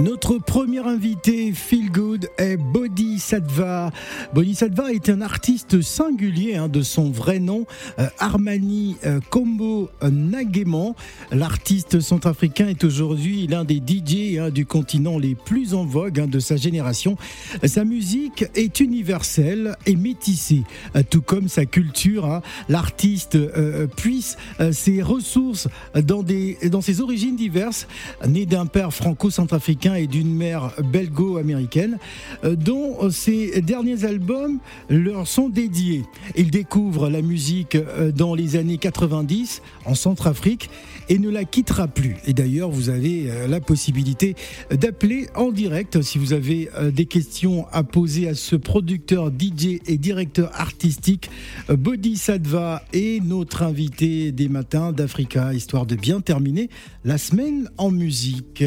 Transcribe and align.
Notre 0.00 0.38
premier 0.38 0.80
invité, 0.80 1.52
Feel 1.52 1.88
Good, 1.92 2.28
est 2.36 2.56
Bodhisattva. 2.56 3.92
Bodhisattva 4.34 4.92
est 4.92 5.08
un 5.08 5.20
artiste 5.20 5.82
singulier 5.82 6.56
hein, 6.56 6.66
de 6.66 6.82
son 6.82 7.10
vrai 7.10 7.38
nom, 7.38 7.64
euh, 8.00 8.08
Armani 8.18 8.96
euh, 9.06 9.20
Kombo 9.30 9.90
Nageman. 10.02 10.94
L'artiste 11.30 12.00
centrafricain 12.00 12.66
est 12.66 12.82
aujourd'hui 12.82 13.46
l'un 13.46 13.64
des 13.64 13.76
DJ 13.76 14.38
hein, 14.38 14.50
du 14.50 14.66
continent 14.66 15.16
les 15.16 15.36
plus 15.36 15.74
en 15.74 15.84
vogue 15.84 16.18
hein, 16.18 16.26
de 16.26 16.40
sa 16.40 16.56
génération. 16.56 17.16
Sa 17.62 17.84
musique 17.84 18.46
est 18.56 18.80
universelle 18.80 19.76
et 19.86 19.94
métissée, 19.94 20.64
euh, 20.96 21.04
tout 21.08 21.22
comme 21.22 21.46
sa 21.46 21.66
culture. 21.66 22.26
hein. 22.26 22.42
L'artiste 22.68 23.36
euh, 23.36 23.86
puise 23.86 24.38
euh, 24.58 24.72
ses 24.72 25.02
ressources 25.02 25.68
dans, 25.94 26.24
des, 26.24 26.58
dans 26.68 26.80
ses 26.80 27.00
origines 27.00 27.36
diverses, 27.36 27.86
né 28.26 28.44
d'un 28.44 28.66
père 28.66 28.92
franco-centrafricain 28.92 29.83
et 29.92 30.06
d'une 30.06 30.34
mère 30.34 30.72
belgo-américaine, 30.82 31.98
euh, 32.44 32.56
dont 32.56 33.10
ses 33.10 33.60
derniers 33.60 34.04
albums 34.04 34.58
leur 34.88 35.28
sont 35.28 35.50
dédiés. 35.50 36.04
Il 36.36 36.50
découvre 36.50 37.10
la 37.10 37.20
musique 37.20 37.74
euh, 37.74 38.12
dans 38.12 38.34
les 38.34 38.56
années 38.56 38.78
90 38.78 39.60
en 39.84 39.94
Centrafrique 39.94 40.70
et 41.08 41.18
ne 41.18 41.28
la 41.28 41.44
quittera 41.44 41.88
plus. 41.88 42.16
Et 42.26 42.32
d'ailleurs, 42.32 42.70
vous 42.70 42.88
avez 42.88 43.30
euh, 43.30 43.46
la 43.46 43.60
possibilité 43.60 44.34
d'appeler 44.70 45.28
en 45.34 45.50
direct 45.50 46.02
si 46.02 46.18
vous 46.18 46.32
avez 46.32 46.70
euh, 46.76 46.90
des 46.90 47.06
questions 47.06 47.66
à 47.72 47.82
poser 47.82 48.28
à 48.28 48.34
ce 48.34 48.56
producteur 48.56 49.28
DJ 49.28 49.80
et 49.86 49.98
directeur 49.98 50.50
artistique 50.54 51.30
euh, 51.70 51.76
Bodhisattva 51.76 52.82
et 52.92 53.20
notre 53.20 53.62
invité 53.62 54.32
des 54.32 54.48
matins 54.48 54.92
d'Africa, 54.92 55.52
histoire 55.52 55.86
de 55.86 55.96
bien 55.96 56.20
terminer 56.20 56.70
la 57.04 57.18
semaine 57.18 57.68
en 57.76 57.90
musique. 57.90 58.64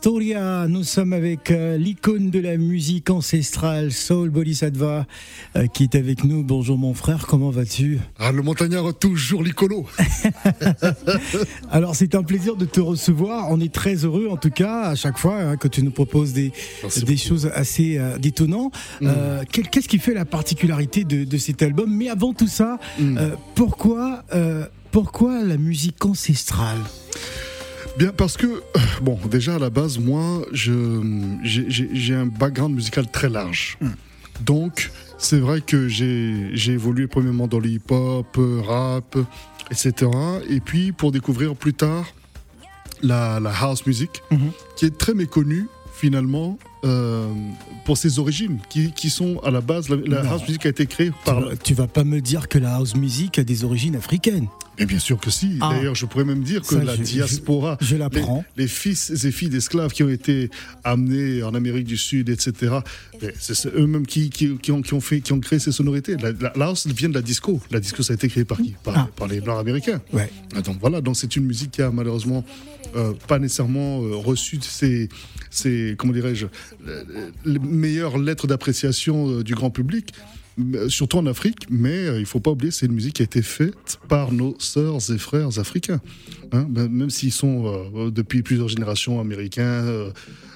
Storia, 0.00 0.30
Storia, 0.30 0.66
nous 0.68 0.82
sommes 0.82 1.12
avec 1.12 1.50
euh, 1.50 1.76
l'icône 1.76 2.30
de 2.30 2.38
la 2.40 2.56
musique 2.56 3.10
ancestrale, 3.10 3.92
Soul 3.92 4.30
Bodhisattva, 4.30 5.06
euh, 5.56 5.66
qui 5.66 5.82
est 5.84 5.94
avec 5.94 6.24
nous. 6.24 6.42
Bonjour 6.42 6.78
mon 6.78 6.94
frère, 6.94 7.26
comment 7.26 7.50
vas-tu? 7.50 7.98
Ah, 8.18 8.32
le 8.32 8.40
montagnard, 8.42 8.94
toujours 8.98 9.42
l'icolo. 9.42 9.86
Alors 11.70 11.94
c'est 11.96 12.14
un 12.14 12.22
plaisir 12.22 12.56
de 12.56 12.64
te 12.64 12.80
recevoir, 12.80 13.48
on 13.50 13.60
est 13.60 13.72
très 13.72 13.96
heureux 14.06 14.28
en 14.30 14.38
tout 14.38 14.48
cas 14.50 14.84
à 14.84 14.94
chaque 14.94 15.18
fois 15.18 15.36
hein, 15.36 15.56
que 15.58 15.68
tu 15.68 15.82
nous 15.82 15.90
proposes 15.90 16.32
des, 16.32 16.50
Merci 16.82 17.00
des 17.04 17.14
beaucoup. 17.16 17.28
choses 17.28 17.50
assez 17.54 17.98
euh, 17.98 18.16
détonnantes. 18.16 18.72
Euh, 19.02 19.42
quel- 19.52 19.68
Qu'est-ce 19.68 19.88
qui 19.88 19.98
fait 19.98 20.14
la 20.14 20.24
particularité 20.24 21.04
de, 21.04 21.24
de 21.24 21.36
cet 21.36 21.62
album? 21.62 21.94
Mais 21.94 22.08
avant 22.08 22.32
tout 22.32 22.48
ça, 22.48 22.78
euh, 23.00 23.34
pourquoi, 23.54 24.24
euh, 24.34 24.64
pourquoi 24.92 25.42
la 25.44 25.58
musique 25.58 26.02
ancestrale? 26.06 26.78
Bien, 28.00 28.12
parce 28.16 28.38
que, 28.38 28.46
euh, 28.46 28.60
bon, 29.02 29.18
déjà 29.30 29.56
à 29.56 29.58
la 29.58 29.68
base, 29.68 29.98
moi, 29.98 30.40
j'ai- 30.52 32.14
un 32.14 32.24
background 32.24 32.74
musical 32.74 33.06
très 33.10 33.28
large. 33.28 33.76
Donc, 34.40 34.90
c'est 35.18 35.38
vrai 35.38 35.60
que 35.60 35.86
j'ai 35.86 36.72
évolué 36.72 37.06
premièrement 37.06 37.46
dans 37.46 37.58
le 37.58 37.68
hip-hop, 37.68 38.38
euh, 38.38 38.62
rap, 38.66 39.18
etc. 39.70 40.10
Et 40.48 40.60
puis, 40.60 40.92
pour 40.92 41.12
découvrir 41.12 41.54
plus 41.54 41.74
tard 41.74 42.06
la, 43.02 43.38
la 43.38 43.50
house 43.50 43.84
music, 43.86 44.22
Mhm. 44.30 44.50
qui 44.76 44.86
est 44.86 44.96
très 44.96 45.12
méconnue, 45.12 45.66
finalement, 45.92 46.58
euh, 46.84 47.30
pour 47.84 47.98
ses 47.98 48.18
origines, 48.18 48.60
qui, 48.70 48.92
qui 48.92 49.10
sont 49.10 49.40
à 49.44 49.50
la 49.50 49.60
base, 49.60 49.90
la, 49.90 50.20
house 50.30 50.40
music 50.48 50.64
a 50.64 50.70
été 50.70 50.86
créée 50.86 51.10
tu, 51.10 51.14
par... 51.26 51.40
vas- 51.42 51.56
tu 51.56 51.74
vas 51.74 51.86
pas 51.86 52.04
me 52.04 52.22
dire 52.22 52.48
que 52.48 52.56
la 52.58 52.76
house 52.76 52.96
music 52.96 53.38
a 53.38 53.44
des 53.44 53.62
origines 53.64 53.94
africaines 53.96 54.46
Et 54.80 54.86
bien 54.86 54.98
sûr 54.98 55.18
que 55.20 55.30
si. 55.30 55.58
Ah. 55.60 55.74
D'ailleurs, 55.74 55.94
je 55.94 56.06
pourrais 56.06 56.24
même 56.24 56.42
dire 56.42 56.62
que 56.62 56.74
Ça, 56.74 56.82
la 56.82 56.96
je- 56.96 57.02
diaspora, 57.02 57.76
je 57.82 57.96
les, 58.56 58.66
fils 58.66 59.24
et 59.24 59.30
filles 59.30 59.50
d'esclaves 59.50 59.92
qui 59.92 60.02
ont 60.02 60.08
été 60.08 60.50
amenés 60.84 61.42
en 61.42 61.54
Amérique 61.54 61.84
du 61.86 61.96
Sud, 61.98 62.30
etc., 62.30 62.76
mais 63.20 63.34
c'est 63.38 63.66
eux-mêmes 63.74 64.06
qui, 64.06 64.30
qui, 64.30 64.56
qui 64.56 64.72
ont, 64.72 64.80
qui, 64.80 64.94
ont 64.94 65.00
fait, 65.00 65.20
qui 65.20 65.32
ont 65.34 65.40
créé 65.40 65.58
ces 65.58 65.70
sonorités. 65.72 66.16
La, 66.16 66.32
la, 66.32 66.52
la 66.56 66.64
house 66.66 66.86
vient 66.86 67.10
de 67.10 67.14
la 67.14 67.22
disco. 67.22 67.60
La 67.70 67.78
disco, 67.78 68.02
ça 68.02 68.14
a 68.14 68.16
été 68.16 68.28
créé 68.28 68.44
par 68.46 68.56
qui? 68.58 68.74
Par, 68.82 68.94
Ah. 68.96 69.08
par 69.14 69.28
les 69.28 69.40
Blancs 69.42 69.60
américains. 69.60 70.00
Ouais. 70.12 70.30
Ah, 70.56 70.62
Donc 70.62 70.78
voilà, 70.80 71.00
donc 71.02 71.16
c'est 71.16 71.36
une 71.36 71.44
musique 71.44 71.72
qui 71.72 71.82
a 71.82 71.90
malheureusement 71.90 72.44
euh, 72.96 73.12
pas 73.28 73.38
nécessairement 73.38 74.02
euh, 74.02 74.16
reçu 74.16 74.58
ses, 74.62 75.08
ses, 75.50 75.94
comment 75.98 76.12
dirais-je, 76.14 76.46
les- 77.44 77.52
les 77.52 77.58
meilleures 77.58 78.18
lettres 78.18 78.46
d'appréciation 78.46 79.30
euh, 79.30 79.44
du 79.44 79.54
grand 79.54 79.70
public. 79.70 80.12
Euh, 80.74 80.88
surtout 80.88 81.18
en 81.18 81.26
Afrique, 81.26 81.66
mais 81.70 82.06
euh, 82.06 82.20
il 82.20 82.26
faut 82.26 82.40
pas 82.40 82.50
oublier, 82.50 82.70
c'est 82.70 82.86
une 82.86 82.92
musique 82.92 83.14
qui 83.14 83.22
a 83.22 83.24
été 83.24 83.42
faite 83.42 83.98
par 84.08 84.32
nos 84.32 84.54
sœurs 84.58 85.10
et 85.10 85.18
frères 85.18 85.58
africains. 85.58 86.00
Hein, 86.52 86.66
ben, 86.68 86.88
même 86.88 87.10
s'ils 87.10 87.32
sont 87.32 87.90
euh, 87.94 88.10
depuis 88.10 88.42
plusieurs 88.42 88.68
générations 88.68 89.20
américains, 89.20 89.62
euh, 89.62 90.10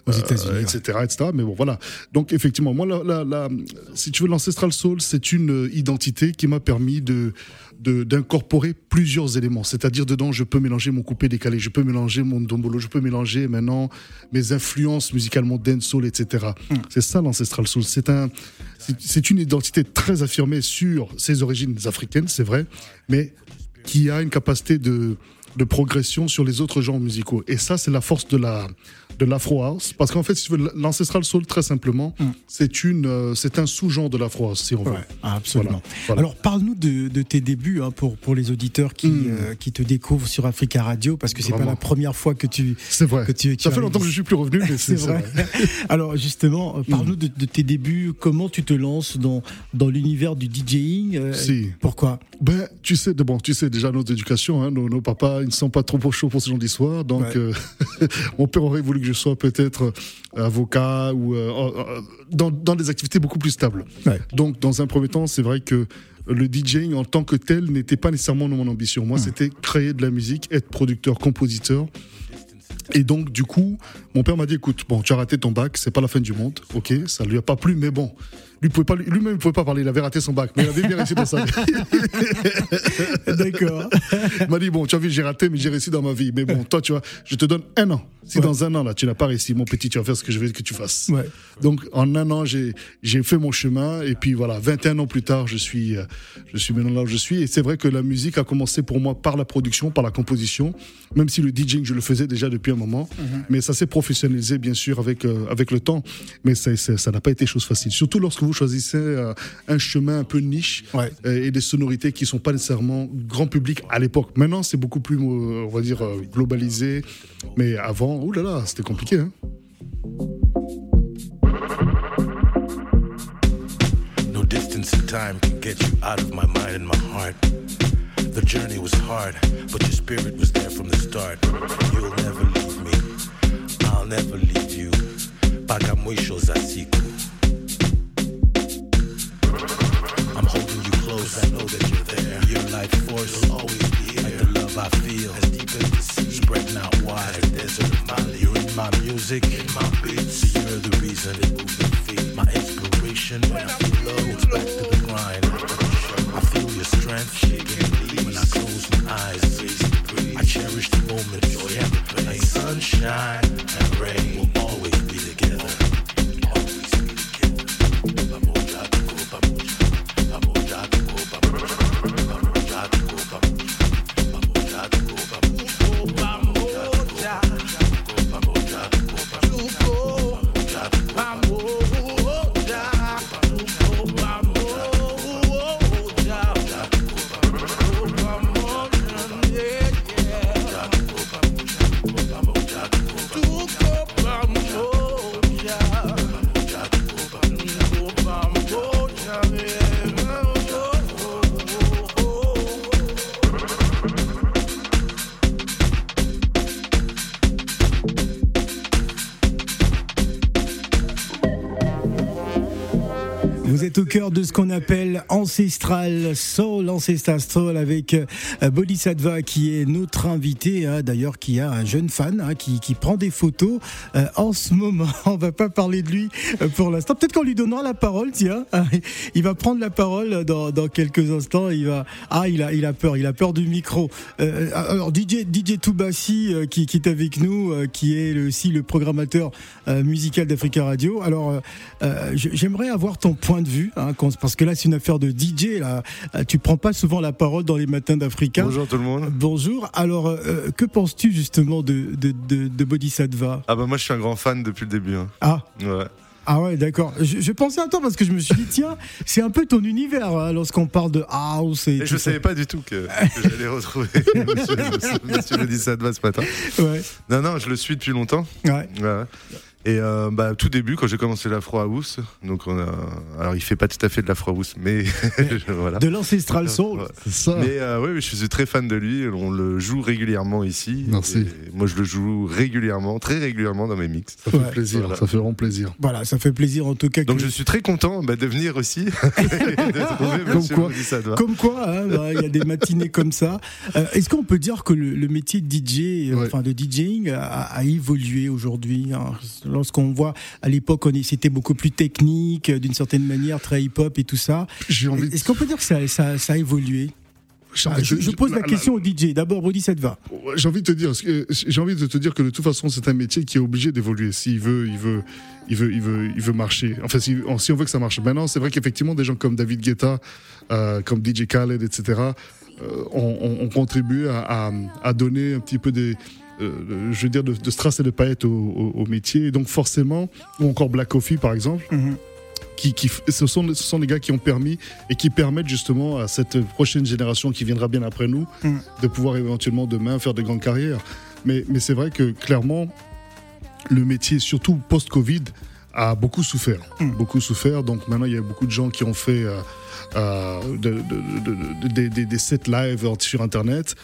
Aux 0.07 0.13
euh, 0.13 0.19
États-Unis, 0.19 0.53
ouais. 0.53 0.63
etc., 0.63 0.99
etc. 1.03 1.31
Mais 1.33 1.43
bon, 1.43 1.55
voilà. 1.55 1.79
Donc 2.13 2.33
effectivement, 2.33 2.75
moi, 2.75 2.87
la, 2.87 3.03
la- 3.03 3.25
la- 3.25 3.49
si 3.95 4.11
tu 4.11 4.23
veux, 4.23 4.29
l'ancestral 4.29 4.73
soul, 4.73 5.01
c'est 5.01 5.33
une 5.33 5.51
euh, 5.51 5.71
identité 5.75 6.33
qui 6.33 6.47
m'a 6.47 6.61
permis 6.61 7.01
de 7.01 7.33
d'incorporer 7.81 8.73
plusieurs 8.73 9.37
éléments. 9.37 9.63
C'est-à-dire 9.65 10.07
dedans, 10.07 10.33
je 10.33 10.43
peux 10.45 10.59
mélanger 10.61 10.91
mon 10.91 11.03
coupé 11.03 11.29
décalé, 11.29 11.59
je 11.59 11.69
peux 11.69 11.83
mélanger 11.83 12.23
mon 12.23 12.41
dombolo, 12.41 12.79
je 12.79 12.89
peux 12.89 13.01
mélanger 13.01 13.47
maintenant 13.47 13.91
mes 14.33 14.53
influences 14.53 15.13
musicalement 15.13 15.59
dancehall, 15.59 16.07
etc. 16.07 16.47
Hmm. 16.71 16.77
C'est 16.89 17.03
ça 17.03 17.21
l'ancestral 17.21 17.67
soul. 17.67 17.85
C'est 17.85 18.09
un, 18.09 18.31
c'est 18.99 19.29
une 19.29 19.39
identité 19.39 19.85
très 19.85 20.23
affirmée 20.23 20.63
sur 20.63 21.09
ses 21.19 21.43
origines 21.43 21.77
africaines, 21.85 22.29
c'est 22.29 22.45
vrai, 22.45 22.65
mais 23.09 23.35
qui 23.85 24.09
a 24.09 24.23
une 24.23 24.31
capacité 24.31 24.79
de 24.79 25.17
de 25.57 25.63
progression 25.65 26.27
sur 26.27 26.43
les 26.43 26.61
autres 26.61 26.83
genres 26.83 26.99
musicaux. 26.99 27.45
Et 27.47 27.59
ça, 27.59 27.79
c'est 27.79 27.93
la 27.93 28.01
force 28.01 28.27
de 28.27 28.37
la 28.37 28.67
de 29.19 29.25
l'afro 29.25 29.63
house, 29.63 29.93
parce 29.93 30.11
qu'en 30.11 30.23
fait, 30.23 30.35
si 30.35 30.47
tu 30.47 30.53
veux, 30.57 30.71
l'ancestral 30.75 31.25
soul, 31.25 31.47
très 31.47 31.63
simplement, 31.63 32.15
c'est 32.47 32.85
une, 32.85 33.07
euh, 33.07 33.35
c'est 33.35 33.59
un 33.59 33.67
sous-genre 33.67 34.11
de 34.11 34.19
l'afro 34.19 34.49
house, 34.49 34.63
si 34.63 34.75
on 34.75 34.83
veut. 34.83 34.93
Ouais, 34.93 34.99
absolument. 35.23 35.81
Voilà, 35.83 35.83
voilà. 36.07 36.21
Alors, 36.23 36.35
parle-nous 36.37 36.75
de, 36.75 37.09
de 37.09 37.23
tes 37.23 37.41
débuts 37.41 37.81
hein, 37.83 37.91
pour, 37.91 38.17
pour 38.17 38.35
les 38.35 38.51
auditeurs 38.51 38.95
qui, 38.95 39.09
Mm. 39.09 39.27
euh, 39.31 39.55
qui 39.55 39.71
te 39.73 39.83
découvrent 39.83 40.27
sur 40.27 40.47
Africa 40.47 40.83
Radio, 40.83 41.17
parce 41.17 41.33
que 41.35 41.43
c'est 41.43 41.53
pas 41.53 41.65
la 41.65 41.77
première 41.77 42.17
fois 42.17 42.35
que 42.35 42.47
tu. 42.47 42.77
C'est 42.89 43.05
vrai. 43.07 43.25
Que 43.27 43.33
tu- 43.33 43.57
tu 43.57 43.63
ça 43.63 43.71
fait 43.71 43.81
longtemps 43.81 44.01
que 44.01 44.07
je 44.07 44.11
suis 44.13 44.23
plus 44.23 44.37
revenu, 44.37 44.59
mais 44.59 44.77
C'est 44.79 44.95
vrai. 44.97 45.23
vrai. 45.35 45.47
Alors, 45.89 46.17
justement, 46.17 46.77
euh, 46.77 46.81
Mm. 46.81 46.85
parle-nous 46.85 47.17
de, 47.17 47.29
de 47.29 47.45
tes 47.47 47.63
débuts. 47.63 48.13
Comment 48.19 48.49
tu 48.49 48.63
te 48.65 48.75
lances 48.75 49.17
dans, 49.19 49.43
dans 49.73 49.89
l'univers 49.89 50.37
du 50.37 50.47
DJing 50.47 51.17
euh, 51.17 51.33
Si. 51.33 51.69
Pourquoi? 51.81 52.19
Ben, 52.41 52.69
tu 52.83 52.97
sais, 52.97 53.15
de- 53.15 53.23
bon, 53.23 53.39
tu 53.39 53.55
sais 53.55 53.71
déjà 53.71 53.91
notre 53.93 54.13
éducation, 54.13 54.63
hein, 54.63 54.71
nos, 54.71 54.89
nos 54.89 55.01
papas, 55.01 55.43
ils 55.43 55.47
ne 55.47 55.51
sont 55.53 55.71
pas 55.71 55.83
trop 55.83 56.11
chauds 56.11 56.29
pour 56.29 56.43
ce 56.43 56.51
genre 56.51 56.59
d'histoire. 56.59 57.05
Donc, 57.05 57.23
Ouais. 57.35 57.51
mon 58.39 58.47
père 58.47 58.63
aurait 58.65 58.81
voulu 58.81 59.01
que 59.05 59.15
je 59.15 59.19
sois 59.19 59.37
peut-être 59.37 59.93
euh, 60.37 60.45
avocat 60.45 61.13
ou 61.15 61.35
euh, 61.35 61.51
euh, 61.51 62.01
dans, 62.31 62.51
dans 62.51 62.77
des 62.77 62.91
activités 62.91 63.19
beaucoup 63.19 63.39
plus 63.39 63.51
stables. 63.51 63.85
Ouais. 64.07 64.21
Donc, 64.33 64.59
dans 64.61 64.83
un 64.83 64.87
premier 64.87 65.09
temps, 65.09 65.27
c'est 65.27 65.43
vrai 65.43 65.61
que 65.61 65.87
le 66.27 66.49
DJing 66.51 66.95
en 66.95 67.05
tant 67.05 67.23
que 67.23 67.37
tel 67.37 67.71
n'était 67.71 67.97
pas 67.97 68.11
nécessairement 68.11 68.49
mon 68.49 68.67
ambition. 68.67 69.05
Moi, 69.05 69.19
c'était 69.19 69.51
créer 69.63 69.93
de 69.93 70.03
la 70.03 70.11
musique, 70.11 70.49
être 70.51 70.69
producteur, 70.69 71.19
compositeur. 71.19 71.87
Et 72.93 73.05
donc, 73.05 73.31
du 73.31 73.45
coup, 73.45 73.79
mon 74.15 74.23
père 74.23 74.37
m'a 74.37 74.47
dit, 74.47 74.55
écoute, 74.55 74.85
bon, 74.89 75.03
tu 75.03 75.13
as 75.13 75.17
raté 75.17 75.39
ton 75.39 75.53
bac, 75.53 75.77
c'est 75.77 75.91
pas 75.91 76.01
la 76.01 76.09
fin 76.09 76.21
du 76.21 76.33
monde, 76.33 76.61
ok, 76.75 76.93
ça 77.07 77.25
lui 77.25 77.39
a 77.39 77.43
pas 77.43 77.57
plu, 77.57 77.75
mais 77.75 77.91
bon, 77.91 78.13
lui 78.65 78.71
pouvait 78.71 78.85
pas, 78.85 78.97
lui-même, 78.97 79.35
il 79.35 79.39
pouvait 79.39 79.53
pas 79.53 79.65
parler, 79.65 79.83
il 79.83 79.89
avait 79.89 80.01
raté 80.01 80.21
son 80.21 80.33
bac, 80.33 80.51
mais 80.57 80.65
il 80.65 80.69
avait 80.69 80.83
bien 80.87 80.97
réussi 80.97 81.15
dans 81.15 81.27
sa 81.27 81.45
vie. 81.45 81.53
D'accord. 83.27 83.89
Il 84.41 84.49
m'a 84.49 84.59
dit, 84.59 84.71
bon, 84.71 84.87
tu 84.87 84.95
as 84.95 84.99
vu, 84.99 85.11
j'ai 85.11 85.23
raté, 85.23 85.49
mais 85.49 85.59
j'ai 85.59 85.69
réussi 85.69 85.91
dans 85.91 86.03
ma 86.03 86.13
vie. 86.13 86.33
Mais 86.35 86.45
bon, 86.45 86.65
toi, 86.65 86.81
tu 86.81 86.93
vois, 86.93 87.03
je 87.25 87.35
te 87.37 87.45
donne 87.45 87.63
un 87.77 87.91
an. 87.91 88.03
Si 88.27 88.39
Ouais. 88.39 88.45
dans 88.45 88.65
un 88.65 88.75
an, 88.75 88.83
là, 88.83 88.95
tu 88.95 89.05
n'as 89.05 89.13
pas 89.13 89.27
réussi, 89.27 89.53
mon 89.53 89.67
petit, 89.67 89.91
tu 89.91 89.99
vas 89.99 90.05
faire 90.05 90.17
ce 90.17 90.25
que 90.25 90.33
je 90.33 90.39
veux 90.39 90.49
que 90.49 90.63
tu 90.63 90.73
fasses. 90.73 91.11
Ouais. 91.13 91.29
Donc, 91.61 91.83
en 91.93 92.15
un 92.17 92.31
an, 92.31 92.47
j'ai, 92.47 92.73
j'ai 93.03 93.23
fait 93.23 93.37
mon 93.37 93.53
chemin. 93.53 94.01
Et 94.01 94.15
puis, 94.15 94.33
voilà, 94.33 94.59
21 94.59 94.99
ans 95.01 95.07
plus 95.07 95.23
tard, 95.23 95.47
je 95.47 95.59
suis, 95.59 95.95
euh, 95.97 96.05
je 96.53 96.57
suis 96.59 96.73
maintenant 96.73 96.95
là 96.95 97.03
où 97.03 97.07
je 97.07 97.17
suis. 97.19 97.43
Et 97.43 97.47
c'est 97.47 97.61
vrai 97.61 97.77
que 97.77 97.87
la 97.87 98.03
musique 98.03 98.39
a 98.39 98.45
commencé 98.45 98.83
pour 98.83 98.99
moi 98.99 99.15
par 99.21 99.37
la 99.37 99.45
production, 99.45 99.91
par 99.91 100.03
la 100.03 100.11
composition. 100.11 100.73
Même 101.15 101.29
si 101.29 101.43
le 101.43 101.51
DJing, 101.55 101.85
je 101.85 101.93
le 101.93 102.01
faisais 102.01 102.27
déjà 102.27 102.49
depuis 102.49 102.73
un 102.73 102.77
moment. 102.77 103.11
Mais 103.51 103.61
ça 103.61 103.75
s'est 103.75 103.87
professionnalisé, 103.87 104.57
bien 104.57 104.73
sûr, 104.75 104.99
avec, 105.01 105.27
euh, 105.27 105.45
avec 105.51 105.71
le 105.71 105.81
temps. 105.81 106.03
Mais 106.45 106.55
ça 106.55 106.75
ça 106.77 107.11
n'a 107.11 107.21
pas 107.21 107.31
été 107.31 107.45
chose 107.45 107.65
facile. 107.67 107.93
Surtout 107.93 108.19
lorsque 108.21 108.43
vous 108.43 108.54
choisissez 108.55 108.97
euh, 108.99 109.35
un 109.69 109.79
chemin 109.79 110.19
un 110.21 110.25
peu 110.25 110.39
niche 110.39 110.85
Ouais. 110.95 111.11
euh, 111.27 111.45
et 111.45 111.51
des 111.51 111.61
sonorités 111.61 112.13
qui 112.13 112.25
sont 112.27 112.39
pas 112.39 112.53
nécessairement 112.53 113.09
grand 113.29 113.47
public 113.47 113.83
à 113.91 113.99
l'époque. 113.99 114.31
Maintenant, 114.37 114.63
c'est 114.63 114.77
beaucoup 114.77 115.01
plus, 115.01 115.17
euh, 115.17 115.65
on 115.67 115.69
va 115.69 115.81
dire, 115.81 116.03
euh, 116.03 116.23
globalisé. 116.33 117.03
Mais 117.57 117.77
avant, 117.77 118.17
oulala, 118.23 118.49
là 118.51 118.55
là, 118.61 118.63
c'était 118.67 118.83
compliqué. 118.83 119.19
Hein. 119.19 119.31
No 124.33 124.43
distance 124.45 124.93
in 124.95 125.07
time 125.07 125.39
can 125.41 125.61
get 125.61 125.81
you 125.83 125.89
out 126.03 126.21
of 126.21 126.31
my 126.33 126.47
mind 126.47 126.75
and 126.77 126.87
my 126.87 126.97
heart. 127.13 127.35
The 128.35 128.43
journey 128.45 128.79
was 128.79 128.93
hard, 129.09 129.35
but 129.71 129.83
your 129.83 129.93
spirit 129.93 130.37
was 130.39 130.51
there 130.53 130.71
from 130.71 130.89
the 130.89 130.97
start. 130.97 131.39
You'll 131.93 132.15
never 132.17 132.45
leave 132.57 132.83
me. 132.83 132.93
I'll 133.87 134.07
never 134.07 134.37
leave 134.39 134.75
you. 134.77 134.91
Mpaka 135.63 135.95
mwisho 135.95 136.39
close. 141.25 141.45
I 141.45 141.51
know 141.51 141.65
that 141.65 141.85
you're 141.91 142.07
there. 142.15 142.41
Your 142.53 142.71
life 142.71 142.95
force 143.09 143.41
will 143.43 143.57
always 143.61 143.91
be 143.91 144.13
here. 144.13 144.23
Like 144.23 144.39
the 144.39 144.61
love 144.61 144.79
I 144.79 144.89
feel, 145.01 145.33
as 145.33 145.51
deep 145.51 145.71
as 145.71 145.91
the 145.91 146.03
sea, 146.03 146.31
spreading 146.31 146.77
out 146.77 146.95
wide. 147.03 147.35
Like 147.35 147.57
desert 147.57 147.93
of 147.93 148.07
Mali. 148.07 148.39
You're 148.39 148.57
in 148.57 148.77
my 148.77 148.91
music, 149.01 149.45
in 149.45 149.67
my 149.75 149.89
beats. 150.03 150.55
You're 150.55 150.81
the 150.81 150.97
reason 151.01 151.37
it 151.37 151.51
moves 151.51 151.79
your 151.79 151.91
feet. 152.07 152.35
My 152.35 152.47
inspiration 152.53 153.41
when 153.53 153.65
I 153.65 153.75
feel 153.81 154.01
low, 154.09 154.25
it's 154.33 154.45
back 154.45 154.67
to 154.67 154.85
the 154.91 155.01
grind. 155.07 155.45
I 156.35 156.41
feel 156.53 156.71
your 156.71 156.85
strength 156.85 157.33
shaking 157.33 157.89
me 158.01 158.25
when 158.25 158.37
I 158.37 158.45
close 158.55 158.85
my 158.93 159.13
eyes. 159.13 159.43
I 160.37 160.43
cherish 160.45 160.91
the 160.91 161.03
moment, 161.09 161.43
joy 161.49 161.73
and 161.79 161.93
the 161.93 162.03
pain. 162.15 162.27
Like 162.27 162.43
sunshine 162.43 163.45
and 163.45 163.89
rain 163.99 164.29
will 164.39 164.63
always 164.67 164.99
be 165.11 165.14
de 214.31 214.43
ce 214.43 214.53
qu'on 214.53 214.71
appelle 214.71 215.04
Ancestral 215.29 216.35
Soul, 216.35 216.89
Ancestral 216.91 217.41
Soul 217.41 217.77
avec 217.77 218.15
euh, 218.15 218.71
Bodhisattva 218.71 219.43
qui 219.43 219.75
est 219.75 219.87
notre 219.87 220.27
invité, 220.27 220.87
hein, 220.87 221.03
d'ailleurs 221.03 221.39
qui 221.39 221.61
a 221.61 221.71
un 221.71 221.85
jeune 221.85 222.09
fan 222.09 222.41
hein, 222.41 222.55
qui, 222.55 222.81
qui 222.81 222.95
prend 222.95 223.17
des 223.17 223.31
photos 223.31 223.79
euh, 224.17 224.27
en 224.37 224.53
ce 224.53 224.75
moment. 224.75 225.09
On 225.27 225.37
va 225.37 225.53
pas 225.53 225.69
parler 225.69 226.03
de 226.03 226.11
lui 226.11 226.29
euh, 226.61 226.69
pour 226.69 226.91
l'instant. 226.91 227.15
Peut-être 227.15 227.33
qu'on 227.33 227.43
lui 227.43 227.55
donnera 227.55 227.83
la 227.83 227.95
parole, 227.95 228.31
tiens. 228.33 228.67
Il 229.35 229.43
va 229.43 229.55
prendre 229.55 229.81
la 229.81 229.91
parole 229.91 230.45
dans, 230.45 230.73
quelques 230.89 231.31
instants. 231.31 231.71
Il 231.71 231.87
va 231.87 232.05
ah 232.31 232.49
il 232.49 232.63
a 232.63 232.73
il 232.73 232.85
a 232.85 232.93
peur, 232.93 233.17
il 233.17 233.27
a 233.27 233.33
peur 233.33 233.53
du 233.53 233.67
micro. 233.67 234.11
Alors 234.39 235.11
DJ 235.11 235.47
DJ 235.51 235.79
Toubassi 235.81 236.55
qui, 236.71 236.87
qui 236.87 236.97
est 236.97 237.07
avec 237.07 237.41
nous, 237.41 237.73
qui 237.93 238.19
est 238.19 238.39
aussi 238.39 238.69
le 238.69 238.83
programmateur 238.83 239.51
musical 239.87 240.47
d'Africa 240.47 240.85
Radio. 240.85 241.23
Alors 241.23 241.61
j'aimerais 242.35 242.89
avoir 242.89 243.19
ton 243.19 243.35
point 243.35 243.63
de 243.63 243.69
vue, 243.69 243.93
hein, 243.97 244.13
parce 244.41 244.57
que 244.57 244.65
là 244.65 244.75
c'est 244.75 244.85
une 244.85 244.95
affaire 245.05 245.19
de 245.19 245.29
DJ. 245.31 245.81
Là, 245.81 246.03
Euh, 246.35 246.45
tu 246.45 246.59
prends 246.59 246.77
pas 246.79 246.93
souvent 246.93 247.21
la 247.21 247.33
parole 247.33 247.65
dans 247.65 247.77
les 247.77 247.87
matins 247.87 248.17
d'Africa. 248.17 248.63
Bonjour 248.63 248.87
tout 248.87 248.97
le 248.97 249.03
monde. 249.03 249.27
Bonjour. 249.31 249.89
Alors 249.93 250.29
euh, 250.29 250.71
que 250.77 250.85
penses-tu 250.87 251.33
justement 251.33 251.83
de 251.83 252.15
de, 252.17 252.33
de, 252.49 252.69
de 252.69 252.85
Bodhisattva? 252.85 253.63
Ah 253.69 253.77
bah 253.77 253.87
moi 253.87 253.99
je 253.99 254.05
suis 254.05 254.15
un 254.15 254.19
grand 254.19 254.37
fan 254.37 254.63
depuis 254.63 254.85
le 254.85 254.91
début. 254.91 255.15
hein. 255.17 255.29
Ah. 255.41 255.63
Ouais. 255.83 256.05
Ah 256.47 256.61
ouais, 256.61 256.77
d'accord. 256.77 257.15
Je, 257.21 257.41
je 257.41 257.53
pensais 257.53 257.81
à 257.81 257.89
toi 257.89 258.01
parce 258.03 258.17
que 258.17 258.25
je 258.27 258.31
me 258.33 258.39
suis 258.39 258.55
dit, 258.55 258.67
tiens, 258.69 258.99
c'est 259.25 259.41
un 259.41 259.49
peu 259.49 259.65
ton 259.65 259.83
univers 259.83 260.27
hein, 260.37 260.53
lorsqu'on 260.53 260.87
parle 260.87 261.11
de 261.11 261.25
house 261.31 261.89
et, 261.89 261.97
Et 261.97 261.99
tout 262.01 262.07
je 262.07 262.17
ça. 262.19 262.25
savais 262.25 262.41
pas 262.41 262.53
du 262.55 262.67
tout 262.67 262.83
que, 262.85 263.07
que 263.07 263.49
j'allais 263.49 263.67
retrouver 263.67 264.09
monsieur, 264.35 264.77
monsieur, 264.77 265.19
monsieur 265.25 265.57
Bodhisattva 265.57 266.13
ce 266.13 266.21
matin. 266.23 266.43
Ouais, 266.79 267.03
Non, 267.31 267.41
non, 267.41 267.59
je 267.59 267.69
le 267.71 267.77
suis 267.77 267.97
depuis 267.97 268.13
longtemps. 268.13 268.47
Ouais, 268.67 268.89
ouais. 269.01 269.25
Et 269.87 269.99
euh, 269.99 270.31
bah, 270.33 270.55
tout 270.55 270.71
début, 270.71 270.97
quand 270.97 271.07
j'ai 271.07 271.19
commencé 271.19 271.51
l'Afro 271.51 271.79
House, 271.79 272.19
donc 272.43 272.67
on 272.67 272.79
a, 272.79 272.87
alors 273.39 273.55
il 273.55 273.61
fait 273.61 273.77
pas 273.77 273.87
tout 273.87 273.99
à 274.05 274.09
fait 274.09 274.23
de 274.23 274.29
l'Afro 274.29 274.53
House, 274.53 274.75
mais 274.81 275.05
voilà. 275.69 275.99
De 275.99 276.09
l'ancestral 276.09 276.71
soul. 276.71 277.01
Ouais. 277.01 277.05
C'est 277.25 277.33
ça. 277.33 277.57
Mais 277.61 277.79
euh, 277.79 278.01
ouais, 278.01 278.15
je 278.15 278.21
suis 278.35 278.49
très 278.49 278.65
fan 278.65 278.89
de 278.89 278.97
lui. 278.97 279.29
On 279.29 279.51
le 279.51 279.79
joue 279.79 280.01
régulièrement 280.01 280.65
ici. 280.65 281.05
Merci. 281.09 281.41
Et 281.41 281.77
moi, 281.77 281.87
je 281.87 281.97
le 281.97 282.05
joue 282.05 282.47
régulièrement, 282.47 283.19
très 283.19 283.39
régulièrement 283.39 283.87
dans 283.87 283.97
mes 283.97 284.09
mix. 284.09 284.37
Ça 284.43 284.51
fait 284.51 284.57
Ouais. 284.57 284.71
plaisir, 284.71 285.01
Voilà. 285.01 285.17
ça 285.17 285.27
fait 285.27 285.37
vraiment 285.37 285.53
plaisir. 285.53 285.93
Voilà, 286.01 286.25
ça 286.25 286.39
fait 286.39 286.53
plaisir 286.53 286.87
en 286.87 286.95
tout 286.95 287.11
cas. 287.11 287.25
Donc 287.25 287.37
que- 287.39 287.43
je 287.45 287.49
suis 287.49 287.65
très 287.65 287.83
content 287.83 288.23
bah, 288.23 288.37
de 288.37 288.47
venir 288.47 288.77
aussi 288.77 289.05
de 289.05 289.11
Comme 291.35 291.57
quoi. 291.57 291.75
Comme 291.75 291.85
hein, 291.85 292.07
bah, 292.09 292.33
il 292.33 292.41
y 292.41 292.45
a 292.45 292.49
des 292.49 292.65
matinées 292.65 293.09
comme 293.11 293.33
ça. 293.33 293.61
Euh, 293.97 294.05
Est-ce 294.13 294.29
qu'on 294.29 294.45
peut 294.45 294.59
dire 294.59 294.85
que 294.85 294.93
le, 294.93 295.11
le 295.11 295.29
métier 295.29 295.61
de 295.61 295.69
DJ, 295.71 296.33
Ouais. 296.35 296.47
enfin 296.47 296.63
de 296.63 296.73
DJing, 296.73 297.31
a, 297.31 297.43
a 297.63 297.85
évolué 297.85 298.49
aujourd'hui 298.49 299.09
hein? 299.13 299.33
Lorsqu'on 299.75 300.13
voit 300.13 300.33
à 300.63 300.69
l'époque, 300.69 301.05
c'était 301.23 301.51
beaucoup 301.51 301.75
plus 301.75 301.91
technique, 301.91 302.71
euh, 302.71 302.79
d'une 302.79 302.95
certaine 302.95 303.25
manière, 303.27 303.61
très 303.61 303.83
hip-hop 303.83 304.19
et 304.19 304.25
tout 304.25 304.37
ça. 304.37 304.67
Envie 305.09 305.27
Est-ce 305.35 305.45
qu'on 305.45 305.55
peut 305.55 305.67
dire 305.67 305.77
que 305.77 305.83
ça, 305.83 306.07
ça- 306.09 306.39
ça 306.39 306.53
a 306.55 306.57
évolué? 306.57 307.11
Ah, 307.87 308.01
je, 308.01 308.31
pose 308.31 308.53
la 308.53 308.63
question 308.63 308.95
au 308.95 309.01
DJ. 309.01 309.35
D'abord, 309.35 309.61
Body, 309.61 309.81
ça 309.81 309.97
te 309.97 310.01
va? 310.01 310.17
J'ai 310.55 310.69
envie 310.69 310.81
de 310.81 310.93
te 310.93 310.97
dire, 310.97 311.11
j'ai 311.51 311.81
envie 311.81 311.97
de 311.97 312.07
te 312.07 312.19
dire 312.19 312.33
que 312.33 312.43
de 312.45 312.51
toute 312.51 312.65
façon, 312.65 312.89
c'est 312.89 313.09
un 313.09 313.15
métier 313.15 313.45
qui 313.45 313.57
est 313.57 313.61
obligé 313.61 313.91
d'évoluer. 313.91 314.31
S'il 314.31 314.61
veut, 314.61 314.87
il 314.87 314.97
veut, 314.97 315.23
il 315.69 315.75
veut, 315.77 315.93
il 315.93 316.01
veut, 316.01 316.31
il 316.37 316.41
veut 316.41 316.53
marcher. 316.53 316.95
Enfin, 317.03 317.19
si, 317.19 317.37
on- 317.49 317.59
si 317.59 317.73
on 317.73 317.77
veut 317.77 317.85
que 317.85 317.91
ça 317.91 317.99
marche. 317.99 318.21
Maintenant, 318.21 318.47
c'est 318.47 318.61
vrai 318.61 318.71
qu'effectivement, 318.71 319.17
des 319.17 319.25
gens 319.25 319.35
comme 319.35 319.57
David 319.57 319.81
Guetta, 319.81 320.21
euh, 320.71 321.03
comme 321.03 321.21
DJ 321.25 321.49
Khaled, 321.49 321.83
etc., 321.83 322.21
euh, 322.81 323.05
ont, 323.11 323.39
ont- 323.41 323.65
ont 323.65 323.69
contribué 323.69 324.29
à, 324.29 324.69
à- 324.69 324.73
à 325.03 325.13
donner 325.13 325.55
un 325.55 325.61
petit 325.61 325.79
peu 325.79 325.91
des, 325.91 326.15
euh, 326.61 327.13
je 327.13 327.23
veux 327.23 327.29
dire, 327.29 327.43
de, 327.45 327.53
de 327.53 327.71
strass 327.71 328.01
et 328.01 328.03
de 328.03 328.11
paillettes 328.11 328.45
au, 328.45 328.49
au- 328.51 328.93
au 329.03 329.07
métier. 329.07 329.47
Et 329.47 329.51
donc, 329.51 329.67
forcément, 329.69 330.29
ou 330.61 330.69
encore 330.69 330.89
Black 330.89 331.09
Coffee, 331.09 331.37
par 331.37 331.53
exemple, 331.55 331.85
Mhm. 331.91 332.17
qui, 332.77 332.95
ce, 333.29 333.47
sont, 333.47 333.67
ce 333.69 333.83
sont 333.83 333.99
des 333.99 334.07
gars 334.07 334.19
qui 334.19 334.33
ont 334.33 334.39
permis 334.39 334.79
et 335.11 335.15
qui 335.15 335.31
permettent 335.31 335.69
justement 335.69 336.19
à 336.19 336.29
cette 336.29 336.61
prochaine 336.75 337.07
génération 337.07 337.51
qui 337.53 337.65
viendra 337.65 337.89
bien 337.89 338.03
après 338.03 338.27
nous 338.27 338.47
Mm. 338.63 338.77
de 339.03 339.07
pouvoir 339.09 339.37
éventuellement 339.37 339.87
demain 339.87 340.19
faire 340.19 340.35
de 340.35 340.43
grandes 340.43 340.61
carrières. 340.61 341.01
Mais, 341.45 341.65
mais 341.69 341.81
c'est 341.81 341.95
vrai 341.95 342.11
que 342.11 342.33
clairement, 342.33 342.87
le 343.91 344.05
métier, 344.05 344.39
surtout 344.39 344.77
post-Covid, 344.89 345.43
a 345.95 346.15
beaucoup 346.15 346.43
souffert. 346.43 346.81
Mm. 347.01 347.11
Beaucoup 347.13 347.41
souffert. 347.41 347.83
Donc 347.83 348.07
maintenant, 348.09 348.27
il 348.27 348.35
y 348.35 348.37
a 348.37 348.43
beaucoup 348.43 348.67
de 348.67 348.71
gens 348.71 348.91
qui 348.91 349.05
ont 349.05 349.15
fait 349.15 349.45
euh, 349.45 349.61
euh, 350.17 350.61
de- 350.77 350.91
de- 350.91 351.89
de- 351.89 352.09
de- 352.09 352.25
des- 352.25 352.39
sets 352.39 352.67
live 352.67 353.09
sur 353.21 353.43
Internet. 353.43 353.95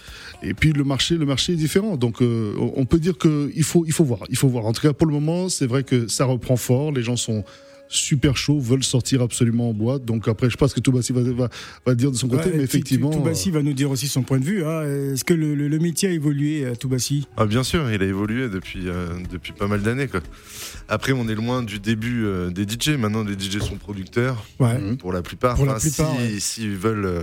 Et 0.43 0.55
puis 0.55 0.73
le 0.73 0.85
marché, 0.85 1.17
le 1.17 1.27
marché 1.27 1.53
est 1.53 1.57
différent. 1.57 1.97
Donc 1.97 2.23
euh, 2.23 2.55
on 2.59 2.73
on 2.77 2.85
peut 2.87 2.99
dire 2.99 3.19
qu'il 3.19 3.65
faut, 3.65 3.85
il 3.87 3.93
faut 3.93 4.05
voir. 4.05 4.21
Il 4.31 4.37
faut 4.37 4.49
voir. 4.49 4.65
En 4.67 4.73
tout 4.73 4.81
cas, 4.83 4.93
pour 4.93 5.07
le 5.07 5.13
moment, 5.13 5.49
c'est 5.49 5.67
vrai 5.67 5.83
que 5.85 6.09
ça 6.09 6.25
reprend 6.25 6.57
fort. 6.57 6.93
Les 6.93 7.03
gens 7.03 7.17
sont 7.17 7.45
super 7.91 8.37
chauds, 8.37 8.59
veulent 8.61 8.85
sortir 8.85 9.21
absolument 9.21 9.71
en 9.71 9.75
boîte. 9.75 10.05
Donc 10.05 10.29
après, 10.29 10.47
je 10.47 10.53
sais 10.53 10.57
pas 10.59 10.69
ce 10.69 10.75
que 10.75 10.81
Toubassi 10.81 11.13
va, 11.13 11.23
va, 11.23 11.49
va 11.85 11.95
dire 11.95 12.11
de 12.13 12.17
son 12.17 12.29
côté, 12.29 12.51
Ouais, 12.51 12.57
mais 12.59 12.63
effectivement. 12.63 13.11
Toubassi 13.11 13.51
va 13.51 13.63
nous 13.63 13.73
dire 13.73 13.91
aussi 13.91 14.07
son 14.09 14.23
point 14.23 14.39
de 14.39 14.45
vue. 14.45 14.65
hein. 14.65 14.83
Est-ce 15.13 15.25
que 15.25 15.35
le, 15.35 15.55
le- 15.55 15.69
le 15.69 15.79
métier 15.81 16.09
a 16.09 16.13
évolué, 16.13 16.65
euh, 16.65 16.75
Toubassi? 16.75 17.27
Ah, 17.37 17.47
bien 17.47 17.63
sûr, 17.65 17.91
il 17.91 18.01
a 18.03 18.07
évolué 18.07 18.49
depuis, 18.49 18.89
euh, 18.89 19.09
depuis 19.31 19.53
pas 19.53 19.67
mal 19.67 19.83
d'années. 19.83 20.07
quoi. 20.09 20.21
Après, 20.89 21.13
on 21.13 21.29
est 21.29 21.35
loin 21.35 21.63
du 21.63 21.81
début 21.81 22.25
euh, 22.25 22.51
des 22.51 22.63
DJ. 22.63 22.91
Maintenant, 22.91 23.25
les 23.25 23.35
DJ 23.35 23.59
sont 23.61 23.77
producteurs, 23.77 24.45
Ouais. 24.61 24.79
Mhm. 24.79 24.97
pour 24.97 25.13
la 25.13 25.23
plupart. 25.23 25.57
Pour 25.57 25.67
la 25.67 25.73
Enfin, 25.77 25.81
plupart, 25.89 26.13
si- 26.17 26.33
ouais. 26.35 26.41
S'ils 26.41 26.77
veulent 26.77 27.05
euh, 27.07 27.23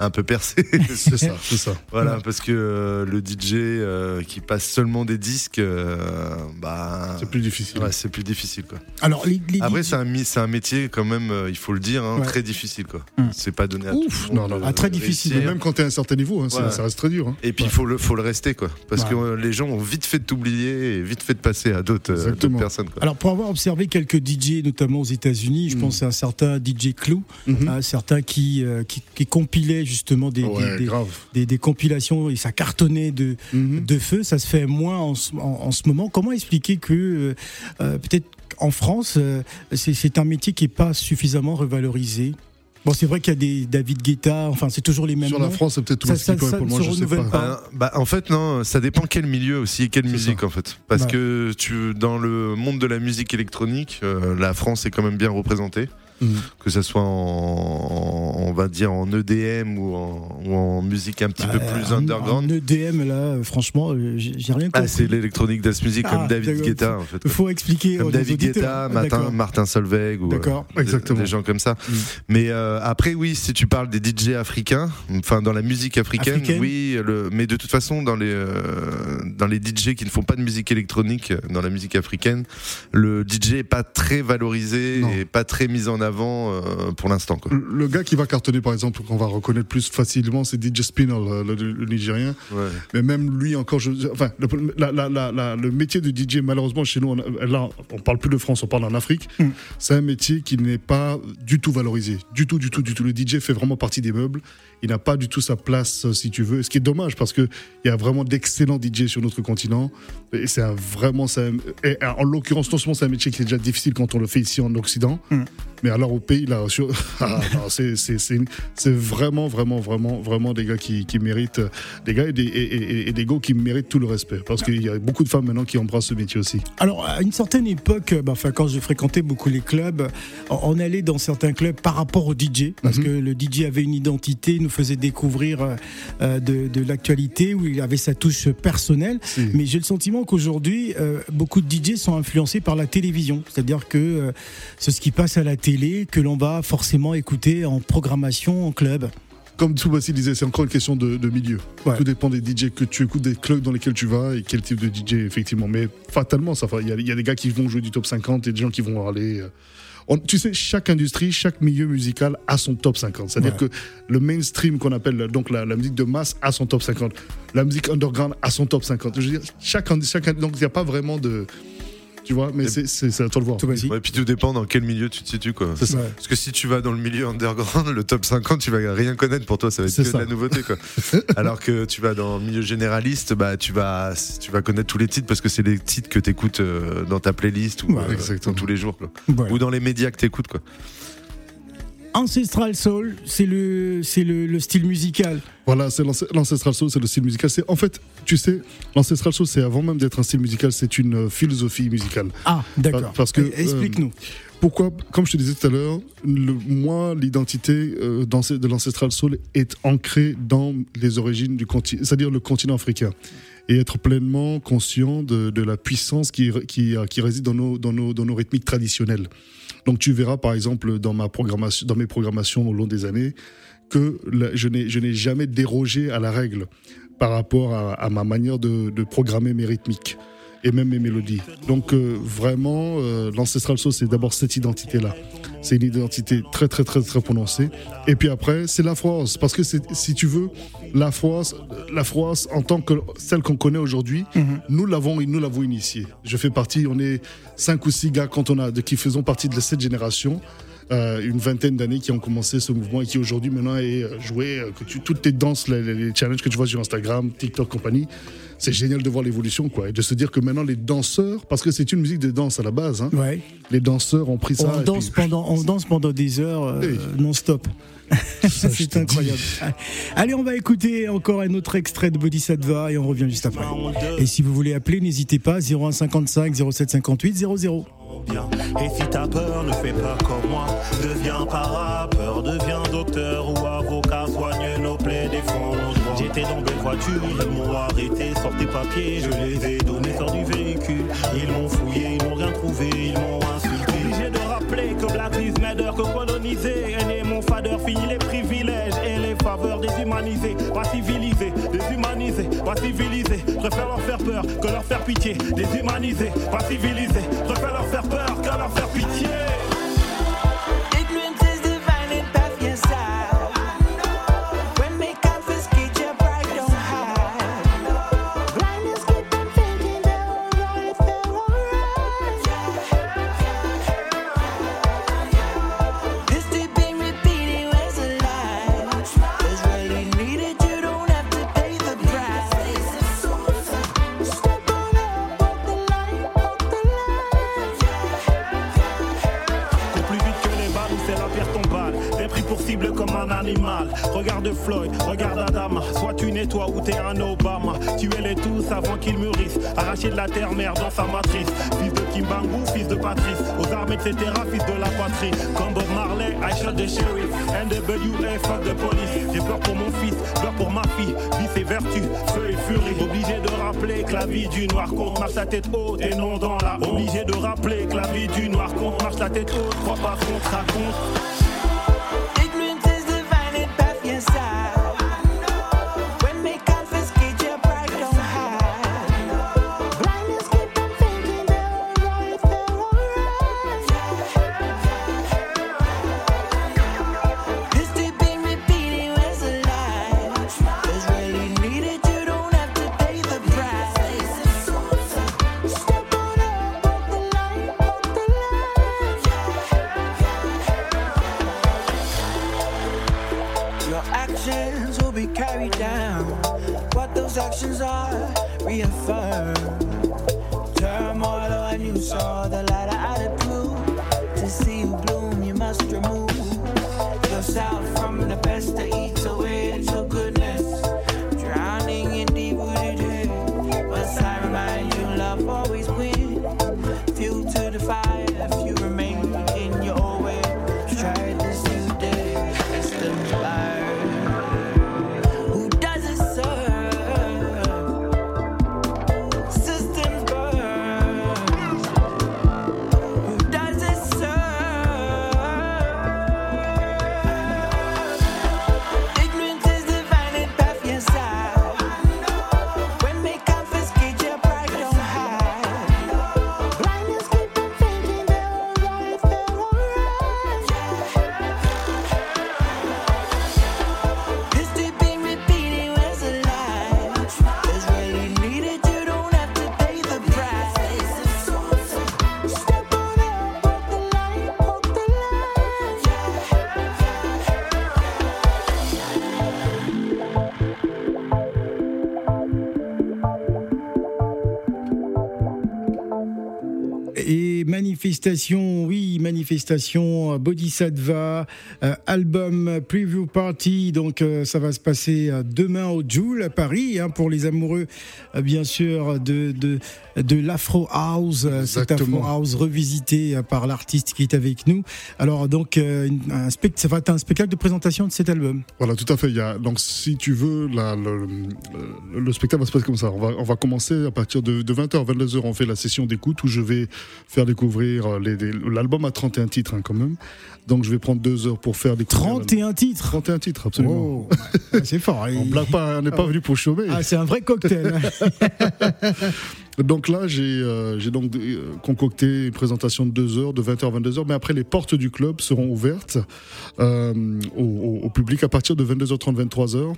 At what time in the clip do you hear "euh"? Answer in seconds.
2.52-3.04, 3.54-4.22, 5.58-5.96, 11.30-11.48, 19.14-19.36, 22.12-22.16, 28.64-28.82, 36.94-37.34, 37.80-37.98, 39.18-39.42, 47.44-47.56, 54.02-54.36, 63.92-64.14, 70.32-70.38, 72.50-72.80, 78.32-78.54, 86.22-86.92, 106.04-106.12, 128.14-128.22, 135.62-135.76, 136.22-136.40, 140.98-141.20, 143.98-144.32, 159.40-159.48, 186.60-187.04, 188.08-188.52, 201.14-201.28, 208.00-208.24, 231.92-232.16, 232.98-233.30, 250.92-251.22, 254.02-254.20, 254.60-254.70, 266.64-266.94, 490.34-490.38, 491.82-491.94, 494.22-494.44, 498.34-498.42, 518.06-518.18, 530.62-531.00, 531.34-531.72, 536.78-537.12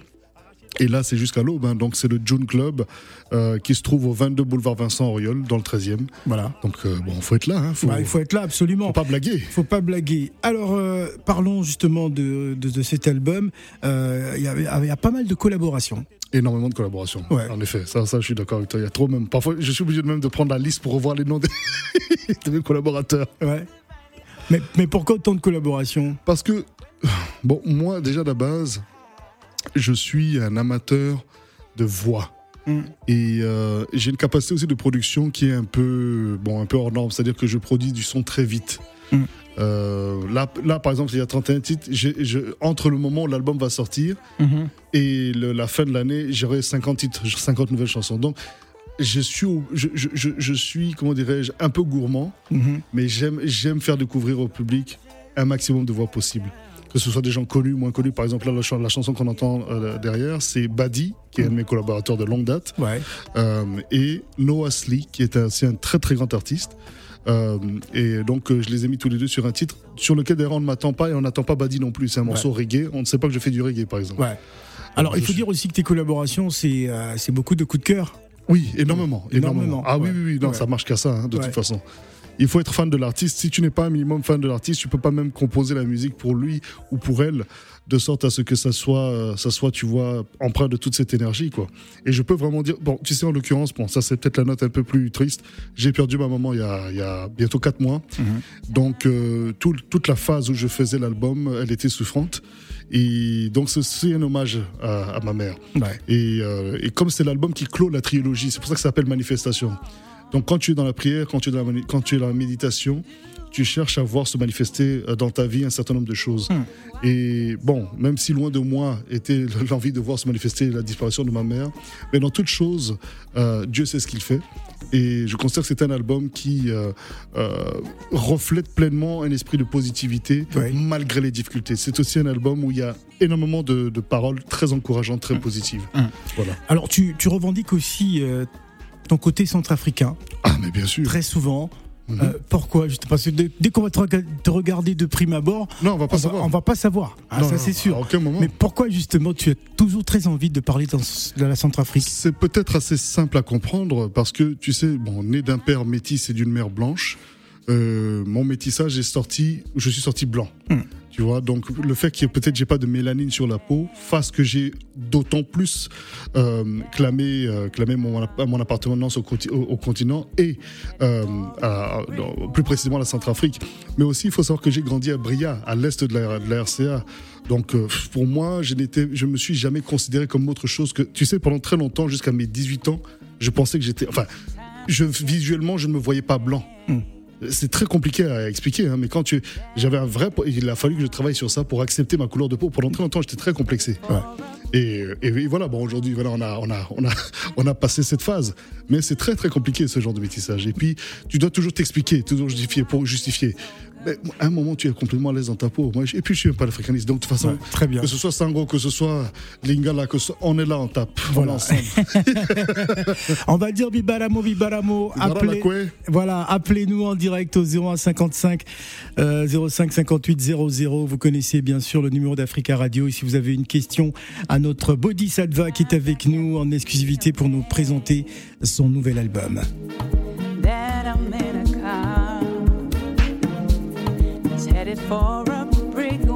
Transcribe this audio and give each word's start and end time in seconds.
Et 0.78 0.88
là, 0.88 1.02
c'est 1.02 1.16
jusqu'à 1.16 1.42
l'aube. 1.42 1.64
hein. 1.64 1.74
Donc, 1.74 1.96
c'est 1.96 2.08
le 2.08 2.20
June 2.24 2.46
Club 2.46 2.84
euh, 3.32 3.58
qui 3.58 3.74
se 3.74 3.82
trouve 3.82 4.06
au 4.06 4.12
22 4.12 4.44
boulevard 4.44 4.74
Vincent 4.74 5.06
Auriol, 5.06 5.42
dans 5.44 5.56
le 5.56 5.62
13e. 5.62 6.06
voilà. 6.26 6.52
Donc, 6.62 6.74
euh, 6.84 6.96
bon, 7.04 7.12
faut 7.20 7.34
être 7.36 7.46
là. 7.46 7.58
Hein. 7.58 7.74
Faut, 7.74 7.86
Bah, 7.86 7.98
il 8.00 8.06
faut 8.06 8.18
être 8.18 8.32
là, 8.32 8.42
absolument. 8.42 8.86
faut 8.88 8.92
pas 8.92 9.04
blaguer. 9.04 9.38
Faut 9.38 9.64
pas 9.64 9.80
blaguer. 9.80 10.32
Alors, 10.42 10.74
euh, 10.74 11.06
parlons 11.24 11.62
justement 11.62 12.08
de, 12.10 12.54
de, 12.58 12.68
de 12.70 12.82
cet 12.82 13.08
album. 13.08 13.50
Euh, 13.84 14.34
Il 14.36 14.42
y, 14.42 14.86
y 14.86 14.90
a 14.90 14.96
pas 14.96 15.10
mal 15.10 15.26
de 15.26 15.34
collaborations. 15.34 16.04
Énormément 16.32 16.68
de 16.68 16.74
collaborations. 16.74 17.24
Ouais. 17.30 17.48
En 17.50 17.60
effet, 17.60 17.82
ça, 17.86 18.04
ça, 18.04 18.20
je 18.20 18.26
suis 18.26 18.34
d'accord 18.34 18.58
avec 18.58 18.68
toi. 18.68 18.80
Il 18.80 18.82
y 18.82 18.86
a 18.86 18.90
trop 18.90 19.08
même. 19.08 19.28
Parfois, 19.28 19.54
je 19.58 19.72
suis 19.72 19.82
obligé 19.82 20.02
de 20.02 20.06
même 20.08 20.20
de 20.20 20.28
prendre 20.28 20.50
la 20.50 20.58
liste 20.58 20.82
pour 20.82 20.92
revoir 20.92 21.14
les 21.14 21.24
noms 21.24 21.38
des, 21.38 22.60
collaborateurs. 22.64 23.26
Ouais. 23.40 23.64
Mais, 24.50 24.60
mais 24.76 24.86
pourquoi 24.86 25.16
autant 25.16 25.34
de 25.34 25.40
collaborations? 25.40 26.16
Parce 26.24 26.42
que, 26.42 26.64
bon, 27.44 27.62
moi, 27.64 28.00
déjà, 28.00 28.22
de 28.22 28.28
la 28.28 28.34
base, 28.34 28.82
je 29.74 29.92
suis 29.92 30.38
un 30.40 30.56
amateur 30.56 31.24
de 31.76 31.84
voix. 31.84 32.32
Mm. 32.66 32.80
Et 33.08 33.38
euh, 33.42 33.84
j'ai 33.92 34.10
une 34.10 34.16
capacité 34.16 34.54
aussi 34.54 34.66
de 34.66 34.74
production 34.74 35.30
qui 35.30 35.46
est 35.48 35.52
un 35.52 35.64
peu, 35.64 36.38
bon, 36.42 36.60
un 36.60 36.66
peu 36.66 36.76
hors 36.76 36.90
norme. 36.92 37.10
C'est-à-dire 37.10 37.36
que 37.36 37.46
je 37.46 37.58
produis 37.58 37.92
du 37.92 38.02
son 38.02 38.22
très 38.22 38.44
vite. 38.44 38.78
Mm. 39.12 39.22
Euh, 39.58 40.20
là, 40.32 40.52
là, 40.64 40.78
par 40.78 40.92
exemple, 40.92 41.12
il 41.12 41.18
y 41.18 41.20
a 41.20 41.26
31 41.26 41.60
titres. 41.60 41.86
je- 41.90 42.54
entre 42.60 42.90
le 42.90 42.98
moment 42.98 43.22
où 43.22 43.26
l'album 43.26 43.56
va 43.56 43.70
sortir 43.70 44.16
et 44.92 45.32
le- 45.32 45.52
la 45.52 45.66
fin 45.66 45.84
de 45.84 45.92
l'année, 45.92 46.32
j'aurai 46.32 46.60
50 46.60 46.98
titres, 46.98 47.26
50 47.26 47.70
nouvelles 47.70 47.86
chansons. 47.86 48.18
Donc, 48.18 48.36
je 48.98 49.20
suis, 49.20 49.46
je, 49.72 50.52
suis 50.54 50.94
comment 50.94 51.14
dirais-je, 51.14 51.52
un 51.60 51.68
peu 51.70 51.82
gourmand 51.82 52.32
Mhm. 52.50 52.80
mais 52.94 53.08
j'aime 53.08 53.40
j'aime 53.44 53.80
faire 53.80 53.96
découvrir 53.98 54.40
au 54.40 54.48
public 54.48 54.98
un 55.36 55.44
maximum 55.44 55.84
de 55.84 55.92
voix 55.92 56.06
possible. 56.06 56.50
Que 56.96 57.02
ce 57.02 57.10
soit 57.10 57.20
des 57.20 57.30
gens 57.30 57.44
connus, 57.44 57.74
moins 57.74 57.92
connus. 57.92 58.10
Par 58.10 58.24
exemple, 58.24 58.46
là, 58.46 58.52
la, 58.54 58.62
chan- 58.62 58.78
la 58.78 58.88
chanson 58.88 59.12
qu'on 59.12 59.26
entend 59.26 59.66
euh, 59.70 59.98
derrière, 59.98 60.40
c'est 60.40 60.66
Buddy, 60.66 61.12
qui 61.30 61.42
est 61.42 61.44
un 61.44 61.48
de 61.50 61.54
mes 61.54 61.64
collaborateurs 61.64 62.16
de 62.16 62.24
longue 62.24 62.44
date, 62.44 62.72
Ouais. 62.78 63.02
euh, 63.36 63.64
et 63.90 64.22
Noah 64.38 64.70
Slee, 64.70 65.06
qui 65.12 65.22
est 65.22 65.36
aussi 65.36 65.66
un 65.66 65.74
très 65.74 65.98
très 65.98 66.14
grand 66.14 66.32
artiste. 66.32 66.70
Euh, 67.28 67.58
et 67.92 68.22
donc, 68.24 68.50
euh, 68.50 68.62
je 68.62 68.70
les 68.70 68.86
ai 68.86 68.88
mis 68.88 68.96
tous 68.96 69.10
les 69.10 69.18
deux 69.18 69.26
sur 69.26 69.44
un 69.44 69.52
titre 69.52 69.76
sur 69.96 70.14
lequel 70.14 70.36
d'ailleurs 70.38 70.52
on 70.52 70.60
ne 70.60 70.64
m'attend 70.64 70.94
pas 70.94 71.10
et 71.10 71.12
on 71.12 71.20
n'attend 71.20 71.42
pas 71.42 71.54
Buddy 71.54 71.80
non 71.80 71.90
plus. 71.90 72.08
C'est 72.08 72.20
un 72.20 72.24
morceau 72.24 72.50
reggae. 72.50 72.88
On 72.94 73.00
ne 73.00 73.04
sait 73.04 73.18
pas 73.18 73.26
que 73.28 73.34
je 73.34 73.40
fais 73.40 73.50
du 73.50 73.60
reggae, 73.60 73.84
par 73.84 73.98
exemple. 73.98 74.22
Ouais. 74.22 74.38
Alors, 74.96 75.18
il 75.18 75.20
faut 75.20 75.26
suis- 75.26 75.34
dire 75.34 75.48
aussi 75.48 75.68
que 75.68 75.74
tes 75.74 75.82
collaborations, 75.82 76.48
c'est 76.48 76.86
euh, 76.88 77.14
beaucoup 77.28 77.56
de 77.56 77.64
coups 77.64 77.82
de 77.82 77.86
cœur. 77.92 78.18
Oui, 78.48 78.70
énormément. 78.78 79.26
énormément. 79.32 79.62
Énormément, 79.64 79.82
Ah 79.84 79.98
oui, 79.98 80.08
ouais. 80.08 80.14
oui, 80.16 80.32
oui, 80.34 80.38
non, 80.40 80.54
ça 80.54 80.64
marche 80.64 80.84
qu'à 80.86 80.96
ça, 80.96 81.10
hein, 81.10 81.28
de 81.28 81.36
toute 81.36 81.52
façon. 81.52 81.78
Il 82.38 82.48
faut 82.48 82.60
être 82.60 82.74
fan 82.74 82.90
de 82.90 82.96
l'artiste. 82.96 83.38
Si 83.38 83.50
tu 83.50 83.62
n'es 83.62 83.70
pas 83.70 83.86
un 83.86 83.90
minimum 83.90 84.22
fan 84.22 84.40
de 84.40 84.48
l'artiste, 84.48 84.80
tu 84.80 84.88
peux 84.88 84.98
pas 84.98 85.10
même 85.10 85.30
composer 85.30 85.74
la 85.74 85.84
musique 85.84 86.16
pour 86.16 86.34
lui 86.34 86.60
ou 86.90 86.98
pour 86.98 87.22
elle, 87.22 87.44
de 87.88 87.98
sorte 87.98 88.24
à 88.24 88.30
ce 88.30 88.42
que 88.42 88.56
ça 88.56 88.72
soit, 88.72 88.98
euh, 89.10 89.36
ça 89.36 89.50
soit, 89.50 89.70
tu 89.70 89.86
vois, 89.86 90.24
empreint 90.40 90.68
de 90.68 90.76
toute 90.76 90.94
cette 90.96 91.14
énergie, 91.14 91.50
quoi. 91.50 91.68
Et 92.04 92.12
je 92.12 92.20
peux 92.22 92.34
vraiment 92.34 92.62
dire, 92.62 92.74
bon, 92.80 92.98
tu 93.04 93.14
sais, 93.14 93.24
en 93.24 93.30
l'occurrence, 93.32 93.72
bon, 93.72 93.86
ça 93.88 94.02
c'est 94.02 94.16
peut-être 94.16 94.38
la 94.38 94.44
note 94.44 94.62
un 94.64 94.68
peu 94.68 94.82
plus 94.82 95.10
triste. 95.12 95.42
J'ai 95.76 95.92
perdu 95.92 96.18
ma 96.18 96.26
maman 96.28 96.52
il 96.52 96.58
y 96.58 96.62
a, 96.62 96.90
il 96.90 96.96
y 96.96 97.00
a 97.00 97.28
bientôt 97.28 97.58
quatre 97.60 97.80
mois. 97.80 98.02
Donc, 98.68 99.06
euh, 99.06 99.52
tout- 99.58 99.76
toute 99.88 100.08
la 100.08 100.16
phase 100.16 100.50
où 100.50 100.54
je 100.54 100.66
faisais 100.66 100.98
l'album, 100.98 101.56
elle 101.62 101.70
était 101.72 101.88
souffrante. 101.88 102.42
Et 102.90 103.48
donc, 103.50 103.70
c'est- 103.70 103.82
c'est 103.82 104.14
un 104.14 104.22
hommage 104.22 104.58
à, 104.82 105.16
à 105.16 105.20
ma 105.20 105.32
mère. 105.32 105.54
Ouais. 105.76 105.98
Et, 106.08 106.40
euh, 106.42 106.76
et 106.82 106.90
comme 106.90 107.10
c'est 107.10 107.24
l'album 107.24 107.52
qui 107.54 107.64
clôt 107.66 107.88
la 107.88 108.00
trilogie, 108.00 108.50
c'est 108.50 108.58
pour 108.58 108.68
ça 108.68 108.74
que 108.74 108.80
ça 108.80 108.88
s'appelle 108.88 109.06
Manifestation. 109.06 109.72
Donc 110.32 110.46
quand 110.46 110.58
tu 110.58 110.72
es 110.72 110.74
dans 110.74 110.84
la 110.84 110.92
prière, 110.92 111.26
quand 111.26 111.40
tu 111.40 111.48
es 111.48 111.52
dans 111.52 111.58
la, 111.58 111.64
mani- 111.72 111.84
quand 111.86 112.02
tu 112.02 112.16
es 112.16 112.18
dans 112.18 112.26
la 112.28 112.32
méditation, 112.32 113.02
tu 113.52 113.64
cherches 113.64 113.96
à 113.96 114.02
voir 114.02 114.26
se 114.26 114.36
manifester 114.36 115.02
euh, 115.08 115.16
dans 115.16 115.30
ta 115.30 115.46
vie 115.46 115.64
un 115.64 115.70
certain 115.70 115.94
nombre 115.94 116.06
de 116.08 116.14
choses. 116.14 116.48
Et 117.02 117.56
bon, 117.62 117.86
même 117.96 118.18
si 118.18 118.32
loin 118.32 118.50
de 118.50 118.58
moi 118.58 118.98
était 119.10 119.46
l'envie 119.70 119.92
de 119.92 120.00
voir 120.00 120.18
se 120.18 120.26
manifester 120.26 120.70
la 120.70 120.82
disparition 120.82 121.24
de 121.24 121.30
ma 121.30 121.42
mère, 121.42 121.70
mais 122.12 122.18
dans 122.20 122.28
toute 122.30 122.48
chose, 122.48 122.98
euh, 123.36 123.64
Dieu 123.64 123.86
sait 123.86 124.00
ce 124.00 124.06
qu'il 124.06 124.20
fait. 124.20 124.40
Et 124.92 125.26
je 125.26 125.36
considère 125.36 125.62
que 125.62 125.68
c'est 125.68 125.80
un 125.82 125.90
album 125.90 126.28
qui 126.28 126.64
euh, 126.70 126.92
euh, 127.36 127.48
reflète 128.12 128.74
pleinement 128.74 129.22
un 129.22 129.30
esprit 129.30 129.56
de 129.58 129.64
positivité 129.64 130.44
malgré 130.74 131.20
les 131.22 131.30
difficultés. 131.30 131.76
C'est 131.76 131.98
aussi 131.98 132.18
un 132.18 132.26
album 132.26 132.62
où 132.62 132.70
il 132.70 132.78
y 132.78 132.82
a 132.82 132.94
énormément 133.20 133.62
de, 133.62 133.88
de 133.88 134.00
paroles 134.00 134.42
très 134.44 134.72
encourageantes, 134.74 135.20
très 135.22 135.38
positives. 135.40 135.82
Voilà. 136.36 136.52
Alors, 136.68 136.88
tu, 136.88 137.14
tu 137.18 137.28
revendiques 137.28 137.72
aussi 137.72 138.22
ton 139.06 139.16
côté 139.16 139.46
centrafricain, 139.46 140.16
Ah, 140.44 140.56
mais 140.60 140.70
bien 140.70 140.86
sûr. 140.86 141.04
très 141.04 141.22
souvent. 141.22 141.70
Mhm. 142.08 142.20
Euh, 142.22 142.32
pourquoi? 142.48 142.86
Parce 143.08 143.24
que 143.24 143.30
dès, 143.30 143.70
qu'on 143.70 143.82
va 143.82 143.90
te, 143.90 143.98
rega- 143.98 144.22
te 144.44 144.48
regarder 144.50 144.94
de 144.94 145.06
prime 145.06 145.32
abord, 145.32 145.66
Non, 145.82 145.94
on 145.94 145.96
va 145.96 146.04
on 146.04 146.06
pas 146.08 146.16
va, 146.16 146.22
savoir. 146.22 146.44
on 146.44 146.48
va 146.48 146.60
pas 146.60 146.74
savoir. 146.76 147.16
Ah, 147.30 147.40
Non, 147.40 147.48
ça, 147.48 147.58
c'est 147.58 147.70
À 147.70 147.74
sûr. 147.74 147.98
aucun 147.98 148.20
moment. 148.20 148.38
Mais 148.40 148.46
pourquoi 148.48 148.88
justement 148.88 149.34
tu 149.34 149.50
as 149.50 149.54
toujours 149.76 150.04
très 150.04 150.28
envie 150.28 150.48
de 150.50 150.60
parler 150.60 150.86
dans, 150.86 150.98
de 150.98 151.44
la 151.44 151.56
Centrafrique? 151.56 152.04
C'est 152.08 152.30
peut-être 152.30 152.76
assez 152.76 152.96
simple 152.96 153.36
à 153.38 153.42
comprendre 153.42 154.06
parce 154.06 154.30
que, 154.30 154.52
tu 154.54 154.72
sais, 154.72 154.86
bon, 154.98 155.24
né 155.24 155.42
d'un 155.42 155.58
père 155.58 155.84
métis 155.84 156.30
et 156.30 156.32
d'une 156.32 156.50
mère 156.52 156.70
blanche, 156.70 157.18
euh, 157.68 158.24
mon 158.26 158.44
métissage 158.44 158.98
est 158.98 159.02
sorti, 159.02 159.62
je 159.74 159.90
suis 159.90 160.00
sorti 160.00 160.26
blanc. 160.26 160.48
Hmm. 160.70 160.80
Tu 161.10 161.22
vois, 161.22 161.40
donc 161.40 161.70
le 161.82 161.94
fait 161.94 162.10
que 162.14 162.26
peut-être 162.26 162.54
j'ai 162.54 162.66
pas 162.66 162.76
de 162.76 162.84
mélanine 162.86 163.30
sur 163.30 163.46
la 163.46 163.58
peau 163.58 163.88
fasse 163.94 164.30
que 164.30 164.42
j'ai 164.42 164.72
d'autant 164.94 165.42
plus 165.42 165.88
euh, 166.36 166.80
clamé, 166.92 167.46
euh, 167.46 167.70
clamé 167.70 167.96
mon, 167.96 168.20
mon 168.46 168.60
appartenance 168.60 169.16
au, 169.16 169.22
conti- 169.22 169.48
au, 169.48 169.62
au 169.62 169.76
continent 169.78 170.26
et 170.36 170.58
euh, 171.00 171.24
à- 171.62 172.00
plus 172.52 172.62
précisément 172.62 172.96
à 172.96 172.98
la 172.98 173.04
Centrafrique. 173.06 173.60
Mais 173.96 174.04
aussi, 174.04 174.26
il 174.26 174.30
faut 174.30 174.42
savoir 174.42 174.60
que 174.60 174.70
j'ai 174.70 174.82
grandi 174.82 175.10
à 175.10 175.16
Bria, 175.16 175.62
à 175.66 175.74
l'est 175.74 176.04
de 176.04 176.12
la, 176.12 176.38
de 176.38 176.50
la 176.50 176.62
RCA. 176.64 177.02
Donc, 177.48 177.74
pour 178.12 178.26
moi, 178.26 178.62
je 178.62 178.74
n'étais, 178.74 179.08
je 179.14 179.24
me 179.24 179.38
suis 179.38 179.54
jamais 179.54 179.80
considéré 179.80 180.26
comme 180.26 180.46
autre 180.50 180.66
chose 180.66 180.92
que, 180.92 181.02
tu 181.02 181.24
sais, 181.24 181.38
pendant 181.38 181.60
très 181.60 181.78
longtemps, 181.78 182.08
jusqu'à 182.08 182.32
mes 182.32 182.46
18 182.46 182.88
ans, 182.88 183.00
je 183.40 183.48
pensais 183.50 183.78
que 183.78 183.84
j'étais, 183.86 184.06
enfin, 184.06 184.26
je, 184.86 185.04
visuellement, 185.04 185.78
je 185.78 185.86
ne 185.88 185.94
me 185.94 185.98
voyais 185.98 186.22
pas 186.22 186.36
blanc. 186.36 186.62
Hmm. 186.88 186.98
C'est 187.50 187.70
très 187.70 187.86
compliqué 187.86 188.24
à 188.24 188.48
expliquer, 188.48 188.88
hein, 188.88 188.96
mais 188.96 189.08
quand 189.08 189.22
tu, 189.22 189.42
j'avais 189.76 189.98
un 189.98 190.06
vrai, 190.06 190.30
il 190.46 190.68
a 190.70 190.74
fallu 190.76 190.96
que 190.96 191.02
je 191.02 191.06
travaille 191.06 191.34
sur 191.34 191.50
ça 191.50 191.64
pour 191.64 191.82
accepter 191.82 192.16
ma 192.16 192.26
couleur 192.26 192.48
de 192.48 192.56
peau. 192.56 192.70
Pendant 192.70 192.90
très 192.90 193.02
longtemps, 193.02 193.20
j'étais 193.20 193.36
très 193.36 193.52
complexé. 193.52 193.98
Ouais. 194.08 194.16
Et, 194.72 195.04
et, 195.22 195.28
et 195.28 195.46
voilà, 195.46 195.68
bon, 195.68 195.82
aujourd'hui, 195.82 196.14
voilà, 196.14 196.30
on 196.30 196.40
a, 196.40 196.58
on 196.58 196.70
a, 196.70 196.86
on 196.96 197.04
a, 197.04 197.12
on 197.56 197.66
a 197.66 197.74
passé 197.74 198.02
cette 198.02 198.22
phase. 198.22 198.54
Mais 198.88 199.02
c'est 199.02 199.16
très, 199.16 199.34
très 199.34 199.48
compliqué 199.48 199.86
ce 199.88 200.00
genre 200.00 200.14
de 200.14 200.20
métissage. 200.20 200.66
Et 200.66 200.72
puis, 200.72 200.96
tu 201.28 201.38
dois 201.38 201.50
toujours 201.50 201.72
t'expliquer, 201.72 202.22
toujours 202.22 202.48
justifier 202.48 202.84
pour 202.84 203.04
justifier. 203.06 203.54
Mais 204.06 204.16
à 204.38 204.46
un 204.46 204.50
moment, 204.50 204.74
tu 204.76 204.88
es 204.88 204.92
complètement 204.92 205.30
à 205.30 205.32
l'aise 205.32 205.48
dans 205.48 205.56
ta 205.56 205.68
peau. 205.68 205.90
Moi, 205.94 206.04
et 206.14 206.22
puis, 206.22 206.34
je 206.34 206.40
suis 206.40 206.48
un 206.48 206.52
panafricaniste. 206.52 207.06
Donc, 207.08 207.18
de 207.18 207.26
toute 207.26 207.30
façon, 207.30 207.48
Ouais, 207.48 207.56
Très 207.72 207.86
bien. 207.86 208.00
que 208.00 208.06
ce 208.06 208.16
soit 208.16 208.30
Sango, 208.32 208.64
que 208.64 208.78
ce 208.78 208.88
soit 208.88 209.30
Lingala, 209.64 210.06
que 210.06 210.18
ce 210.18 210.32
on 210.40 210.58
est 210.58 210.64
là, 210.64 210.78
on 210.78 210.88
tape. 210.88 211.18
Voilà. 211.32 211.52
On 211.52 211.54
est 211.54 211.56
ensemble. 211.56 211.80
On 213.48 213.56
va 213.56 213.72
dire 213.72 213.90
Bibaramo, 213.90 214.42
Bibaramo. 214.42 215.12
Voilà, 215.16 215.32
Appelez, 215.34 215.62
voilà, 216.08 216.42
appelez-nous 216.44 217.04
en 217.04 217.14
direct 217.14 217.56
au 217.56 217.64
0155 217.64 218.62
euh, 219.18 219.68
05 219.68 219.92
58 219.92 220.40
00. 220.40 221.06
Vous 221.06 221.18
connaissez 221.18 221.62
bien 221.62 221.80
sûr 221.80 222.00
le 222.02 222.10
numéro 222.10 222.36
d'Africa 222.36 222.76
Radio. 222.76 223.08
Et 223.08 223.10
si 223.10 223.24
vous 223.24 223.34
avez 223.34 223.54
une 223.54 223.66
question 223.66 224.12
à 224.48 224.58
notre 224.58 224.94
Bodhisattva 224.94 225.70
qui 225.70 225.82
est 225.82 225.94
avec 225.94 226.26
nous 226.26 226.58
en 226.58 226.70
exclusivité 226.70 227.32
pour 227.32 227.48
nous 227.48 227.62
présenter 227.62 228.26
son 228.62 228.88
nouvel 228.88 229.18
album. 229.18 229.60
that 230.62 231.06
I'm 231.06 231.32
in 231.32 231.55
for 234.94 235.42
a 235.50 235.64
brick 235.90 236.35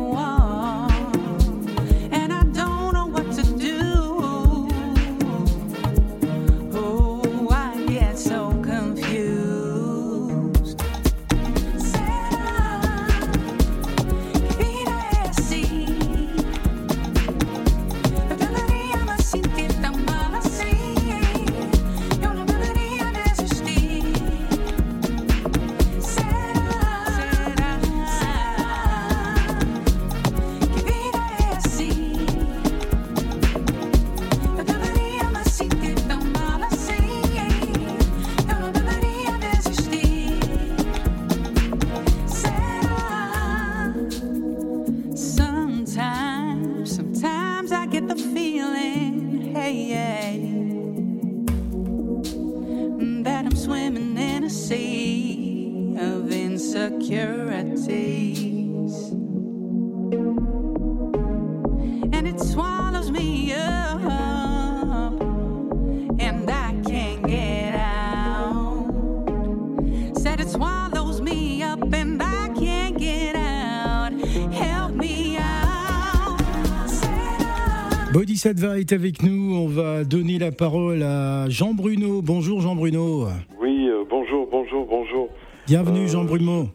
Bodhisattva 78.52 78.78
est 78.78 78.92
avec 78.92 79.22
nous. 79.22 79.54
On 79.54 79.68
va 79.68 80.04
donner 80.04 80.38
la 80.38 80.50
parole 80.50 81.02
à 81.02 81.48
Jean 81.48 81.72
Bruno. 81.72 82.20
Bonjour 82.22 82.60
Jean 82.60 82.74
Bruno. 82.74 83.28
Oui, 83.60 83.88
euh, 83.88 84.02
bonjour, 84.08 84.48
bonjour, 84.50 84.86
bonjour. 84.86 85.28
Bienvenue 85.66 86.04
Euh, 86.04 86.08
Jean 86.08 86.24
Bruno. 86.24 86.66